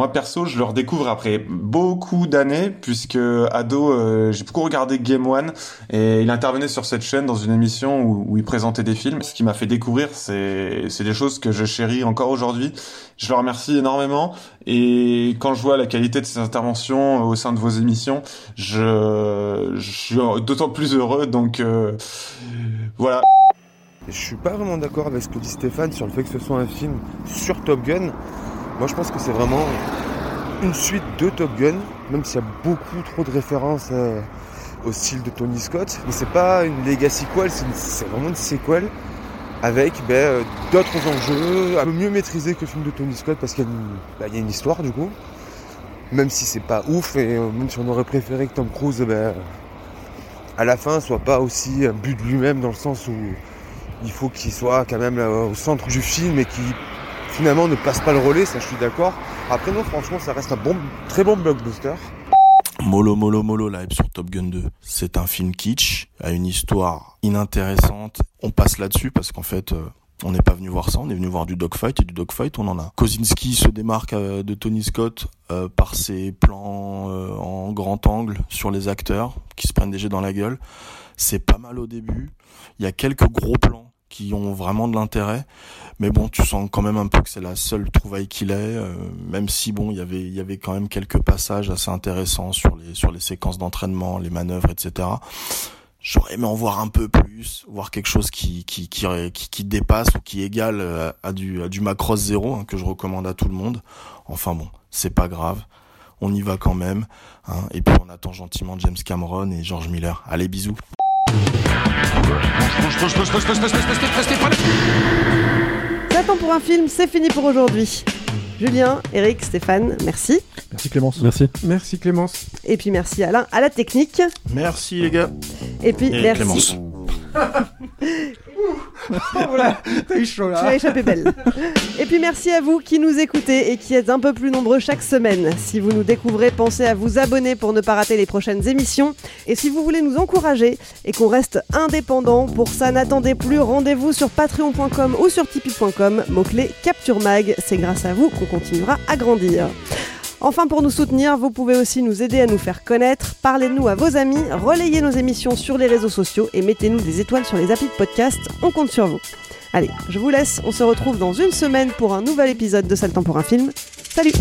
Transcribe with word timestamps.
Moi 0.00 0.10
perso, 0.10 0.46
je 0.46 0.56
le 0.56 0.64
redécouvre 0.64 1.08
après 1.08 1.36
beaucoup 1.36 2.26
d'années, 2.26 2.70
puisque 2.70 3.18
ado, 3.52 3.92
euh, 3.92 4.32
j'ai 4.32 4.44
beaucoup 4.44 4.62
regardé 4.62 4.98
Game 4.98 5.26
One, 5.26 5.52
et 5.90 6.22
il 6.22 6.30
intervenait 6.30 6.68
sur 6.68 6.86
cette 6.86 7.02
chaîne 7.02 7.26
dans 7.26 7.34
une 7.34 7.52
émission 7.52 8.00
où, 8.02 8.38
il 8.38 8.42
présentait 8.42 8.82
des 8.82 8.94
films. 8.94 9.20
Ce 9.20 9.34
qui 9.34 9.44
m'a 9.44 9.52
fait 9.52 9.66
découvrir, 9.66 10.08
c'est 10.14 10.88
des 11.00 11.12
choses 11.12 11.38
que 11.38 11.52
je 11.52 11.66
chéris 11.66 12.02
encore 12.02 12.30
aujourd'hui. 12.30 12.72
Je 13.18 13.28
le 13.28 13.34
remercie 13.34 13.76
énormément, 13.76 14.34
et 14.64 15.36
quand 15.38 15.52
je 15.52 15.60
vois 15.60 15.76
la 15.76 15.84
qualité 15.86 16.22
de 16.22 16.24
ses 16.24 16.38
interventions 16.38 17.22
au 17.22 17.34
sein 17.34 17.52
de 17.52 17.58
vos 17.58 17.68
émissions, 17.68 18.22
je, 18.54 19.72
je 19.74 19.90
suis 19.90 20.16
d'autant 20.46 20.70
plus 20.70 20.94
heureux, 20.94 21.26
donc 21.26 21.60
euh, 21.60 21.92
voilà. 22.96 23.20
Je 24.08 24.16
suis 24.16 24.36
pas 24.36 24.54
vraiment 24.54 24.78
d'accord 24.78 25.08
avec 25.08 25.22
ce 25.22 25.28
que 25.28 25.38
dit 25.38 25.50
Stéphane 25.50 25.92
sur 25.92 26.06
le 26.06 26.12
fait 26.12 26.22
que 26.22 26.30
ce 26.30 26.38
soit 26.38 26.58
un 26.58 26.66
film 26.66 26.94
sur 27.26 27.62
Top 27.64 27.82
Gun. 27.82 28.12
Moi, 28.80 28.86
je 28.88 28.94
pense 28.94 29.10
que 29.10 29.18
c'est 29.18 29.32
vraiment 29.32 29.66
une 30.62 30.72
suite 30.72 31.02
de 31.18 31.28
Top 31.28 31.50
Gun, 31.58 31.74
même 32.10 32.24
s'il 32.24 32.40
y 32.40 32.42
a 32.42 32.46
beaucoup 32.64 33.02
trop 33.12 33.22
de 33.24 33.30
références 33.30 33.88
euh, 33.92 34.22
au 34.86 34.90
style 34.92 35.22
de 35.22 35.28
Tony 35.28 35.58
Scott. 35.60 36.00
Mais 36.06 36.12
c'est 36.12 36.30
pas 36.30 36.64
une 36.64 36.82
legacy 36.86 37.26
quel, 37.34 37.50
c'est 37.50 38.08
vraiment 38.08 38.30
une 38.30 38.34
sequel. 38.34 38.88
avec 39.62 39.92
ben, 40.08 40.14
euh, 40.14 40.42
d'autres 40.72 40.96
enjeux, 41.06 41.78
un 41.78 41.84
peu 41.84 41.90
mieux 41.92 42.08
maîtrisés 42.08 42.54
que 42.54 42.62
le 42.62 42.68
film 42.68 42.82
de 42.84 42.90
Tony 42.90 43.14
Scott 43.14 43.36
parce 43.38 43.52
qu'il 43.52 43.64
y, 43.64 43.66
a 43.66 43.70
une- 43.70 43.98
ben, 44.18 44.32
y 44.32 44.36
a 44.38 44.40
une 44.40 44.48
histoire 44.48 44.82
du 44.82 44.92
coup. 44.92 45.10
Même 46.12 46.30
si 46.30 46.46
c'est 46.46 46.62
pas 46.62 46.82
ouf 46.88 47.16
et 47.16 47.36
euh, 47.36 47.50
même 47.52 47.68
si 47.68 47.78
on 47.78 47.86
aurait 47.88 48.04
préféré 48.04 48.46
que 48.46 48.54
Tom 48.54 48.68
Cruise 48.70 49.02
ben, 49.06 49.34
à 50.56 50.64
la 50.64 50.78
fin 50.78 51.00
soit 51.00 51.18
pas 51.18 51.40
aussi 51.40 51.84
un 51.84 51.92
but 51.92 52.16
de 52.18 52.22
lui-même 52.22 52.60
dans 52.62 52.68
le 52.68 52.74
sens 52.74 53.06
où 53.08 53.12
il 54.02 54.10
faut 54.10 54.30
qu'il 54.30 54.52
soit 54.52 54.86
quand 54.88 54.98
même 54.98 55.18
au 55.18 55.54
centre 55.54 55.86
du 55.88 56.00
film 56.00 56.38
et 56.38 56.46
qu'il 56.46 56.64
finalement 57.32 57.68
ne 57.68 57.76
passe 57.76 58.00
pas 58.00 58.12
le 58.12 58.18
relais, 58.18 58.44
ça 58.44 58.58
je 58.58 58.66
suis 58.66 58.76
d'accord. 58.76 59.12
Après 59.50 59.72
non 59.72 59.82
franchement 59.84 60.18
ça 60.18 60.32
reste 60.32 60.52
un 60.52 60.56
bon, 60.56 60.76
très 61.08 61.24
bon 61.24 61.36
blockbuster. 61.36 61.94
Mollo 62.82 63.14
Mollo 63.14 63.42
Mollo 63.42 63.68
live 63.68 63.92
sur 63.92 64.08
Top 64.10 64.30
Gun 64.30 64.44
2. 64.44 64.64
C'est 64.80 65.16
un 65.16 65.26
film 65.26 65.54
kitsch, 65.54 66.08
a 66.22 66.30
une 66.30 66.46
histoire 66.46 67.18
inintéressante. 67.22 68.22
On 68.42 68.50
passe 68.50 68.78
là-dessus 68.78 69.10
parce 69.10 69.32
qu'en 69.32 69.42
fait, 69.42 69.72
euh, 69.72 69.84
on 70.24 70.32
n'est 70.32 70.42
pas 70.42 70.54
venu 70.54 70.68
voir 70.68 70.90
ça, 70.90 70.98
on 71.00 71.08
est 71.08 71.14
venu 71.14 71.28
voir 71.28 71.46
du 71.46 71.56
dogfight 71.56 72.00
et 72.00 72.04
du 72.04 72.12
dogfight, 72.14 72.58
on 72.58 72.68
en 72.68 72.78
a. 72.78 72.92
Kozinski 72.96 73.54
se 73.54 73.68
démarque 73.68 74.12
euh, 74.12 74.42
de 74.42 74.54
Tony 74.54 74.82
Scott 74.82 75.26
euh, 75.50 75.68
par 75.68 75.94
ses 75.94 76.32
plans 76.32 77.10
euh, 77.10 77.32
en 77.34 77.72
grand 77.72 78.06
angle 78.06 78.38
sur 78.48 78.70
les 78.70 78.88
acteurs 78.88 79.36
qui 79.56 79.66
se 79.66 79.72
prennent 79.72 79.90
des 79.90 79.98
jets 79.98 80.08
dans 80.08 80.20
la 80.20 80.32
gueule. 80.32 80.58
C'est 81.16 81.38
pas 81.38 81.58
mal 81.58 81.78
au 81.78 81.86
début. 81.86 82.30
Il 82.78 82.84
y 82.84 82.86
a 82.86 82.92
quelques 82.92 83.28
gros 83.28 83.56
plans 83.56 83.92
qui 84.10 84.34
ont 84.34 84.52
vraiment 84.52 84.88
de 84.88 84.94
l'intérêt. 84.94 85.46
Mais 85.98 86.10
bon, 86.10 86.28
tu 86.28 86.44
sens 86.44 86.68
quand 86.70 86.82
même 86.82 86.98
un 86.98 87.06
peu 87.06 87.22
que 87.22 87.30
c'est 87.30 87.40
la 87.40 87.56
seule 87.56 87.90
trouvaille 87.90 88.28
qu'il 88.28 88.50
ait, 88.50 88.54
euh, 88.54 88.92
même 89.30 89.48
si 89.48 89.72
bon, 89.72 89.90
il 89.90 89.96
y 89.96 90.00
avait 90.00 90.20
il 90.20 90.34
y 90.34 90.40
avait 90.40 90.58
quand 90.58 90.74
même 90.74 90.88
quelques 90.88 91.20
passages 91.22 91.70
assez 91.70 91.90
intéressants 91.90 92.52
sur 92.52 92.76
les 92.76 92.94
sur 92.94 93.12
les 93.12 93.20
séquences 93.20 93.56
d'entraînement, 93.56 94.18
les 94.18 94.30
manœuvres, 94.30 94.70
etc. 94.70 95.08
J'aurais 96.02 96.34
aimé 96.34 96.46
en 96.46 96.54
voir 96.54 96.80
un 96.80 96.88
peu 96.88 97.08
plus, 97.08 97.64
voir 97.68 97.90
quelque 97.90 98.06
chose 98.06 98.30
qui 98.30 98.64
qui 98.64 98.88
qui 98.88 99.06
qui, 99.32 99.48
qui 99.48 99.64
dépasse 99.64 100.08
ou 100.16 100.20
qui 100.20 100.42
égale 100.42 100.80
euh, 100.80 101.12
à 101.22 101.32
du 101.32 101.62
à 101.62 101.68
du 101.68 101.80
Macross 101.80 102.20
zéro 102.20 102.54
hein, 102.54 102.64
que 102.64 102.76
je 102.76 102.84
recommande 102.84 103.26
à 103.26 103.34
tout 103.34 103.48
le 103.48 103.54
monde. 103.54 103.82
Enfin 104.26 104.54
bon, 104.54 104.68
c'est 104.90 105.14
pas 105.14 105.28
grave. 105.28 105.62
On 106.22 106.34
y 106.34 106.42
va 106.42 106.56
quand 106.56 106.74
même. 106.74 107.06
Hein, 107.46 107.62
et 107.72 107.80
puis 107.80 107.94
on 108.04 108.10
attend 108.10 108.32
gentiment 108.32 108.78
James 108.78 108.96
Cameron 109.04 109.50
et 109.50 109.62
George 109.62 109.88
Miller. 109.88 110.22
Allez, 110.26 110.48
bisous. 110.48 110.76
J'attends 116.12 116.36
pour 116.36 116.52
un 116.52 116.60
film, 116.60 116.88
c'est 116.88 117.06
fini 117.06 117.28
pour 117.28 117.44
aujourd'hui. 117.44 118.04
Julien, 118.60 119.00
Eric, 119.12 119.42
Stéphane, 119.42 119.96
merci. 120.04 120.40
Merci 120.70 120.90
Clémence. 120.90 121.20
Merci. 121.22 121.48
Merci 121.64 121.98
Clémence. 121.98 122.46
Et 122.64 122.76
puis 122.76 122.90
merci 122.90 123.24
Alain 123.24 123.46
à 123.52 123.60
la 123.60 123.70
technique. 123.70 124.20
Merci 124.52 125.00
les 125.00 125.10
gars. 125.10 125.30
Et 125.82 125.92
puis 125.92 126.08
Et 126.08 126.22
merci. 126.22 126.42
Clémence. 126.42 126.76
voilà, 129.48 129.80
t'as 130.08 130.16
eu 130.16 130.26
chaud 130.26 130.46
Tu 130.46 130.52
là. 130.52 130.64
as 130.66 130.74
échappé 130.74 131.02
belle. 131.02 131.32
Et 131.98 132.06
puis 132.06 132.18
merci 132.18 132.50
à 132.50 132.60
vous 132.60 132.78
qui 132.78 132.98
nous 132.98 133.18
écoutez 133.18 133.72
et 133.72 133.76
qui 133.76 133.94
êtes 133.94 134.10
un 134.10 134.20
peu 134.20 134.32
plus 134.32 134.50
nombreux 134.50 134.78
chaque 134.78 135.02
semaine. 135.02 135.50
Si 135.58 135.80
vous 135.80 135.90
nous 135.92 136.02
découvrez, 136.02 136.50
pensez 136.50 136.84
à 136.84 136.94
vous 136.94 137.18
abonner 137.18 137.56
pour 137.56 137.72
ne 137.72 137.80
pas 137.80 137.94
rater 137.94 138.16
les 138.16 138.26
prochaines 138.26 138.66
émissions. 138.68 139.14
Et 139.46 139.54
si 139.54 139.68
vous 139.70 139.82
voulez 139.82 140.02
nous 140.02 140.16
encourager 140.16 140.78
et 141.04 141.12
qu'on 141.12 141.28
reste 141.28 141.60
indépendant, 141.72 142.46
pour 142.46 142.68
ça 142.68 142.92
n'attendez 142.92 143.34
plus, 143.34 143.58
rendez-vous 143.58 144.12
sur 144.12 144.30
patreon.com 144.30 145.16
ou 145.18 145.28
sur 145.28 145.48
tipeee.com, 145.48 146.24
mot-clé 146.28 146.70
Capture 146.82 147.20
Mag. 147.20 147.54
C'est 147.64 147.78
grâce 147.78 148.04
à 148.04 148.12
vous 148.14 148.28
qu'on 148.30 148.46
continuera 148.46 148.98
à 149.08 149.16
grandir. 149.16 149.68
Enfin, 150.42 150.66
pour 150.66 150.82
nous 150.82 150.90
soutenir, 150.90 151.36
vous 151.36 151.50
pouvez 151.50 151.76
aussi 151.76 152.02
nous 152.02 152.22
aider 152.22 152.40
à 152.40 152.46
nous 152.46 152.58
faire 152.58 152.82
connaître. 152.82 153.34
Parlez-nous 153.42 153.88
à 153.88 153.94
vos 153.94 154.16
amis, 154.16 154.42
relayez 154.50 155.02
nos 155.02 155.10
émissions 155.10 155.54
sur 155.54 155.76
les 155.76 155.86
réseaux 155.86 156.08
sociaux 156.08 156.48
et 156.54 156.62
mettez-nous 156.62 157.00
des 157.00 157.20
étoiles 157.20 157.44
sur 157.44 157.58
les 157.58 157.70
applis 157.70 157.86
de 157.86 157.96
podcast. 157.98 158.38
On 158.62 158.70
compte 158.70 158.90
sur 158.90 159.06
vous. 159.06 159.20
Allez, 159.72 159.90
je 160.08 160.18
vous 160.18 160.30
laisse. 160.30 160.60
On 160.64 160.72
se 160.72 160.82
retrouve 160.82 161.18
dans 161.18 161.32
une 161.32 161.52
semaine 161.52 161.90
pour 161.96 162.14
un 162.14 162.22
nouvel 162.22 162.50
épisode 162.50 162.86
de 162.86 162.94
Sale 162.94 163.12
temps 163.12 163.22
pour 163.22 163.36
un 163.38 163.42
film. 163.42 163.70
Salut 164.14 164.32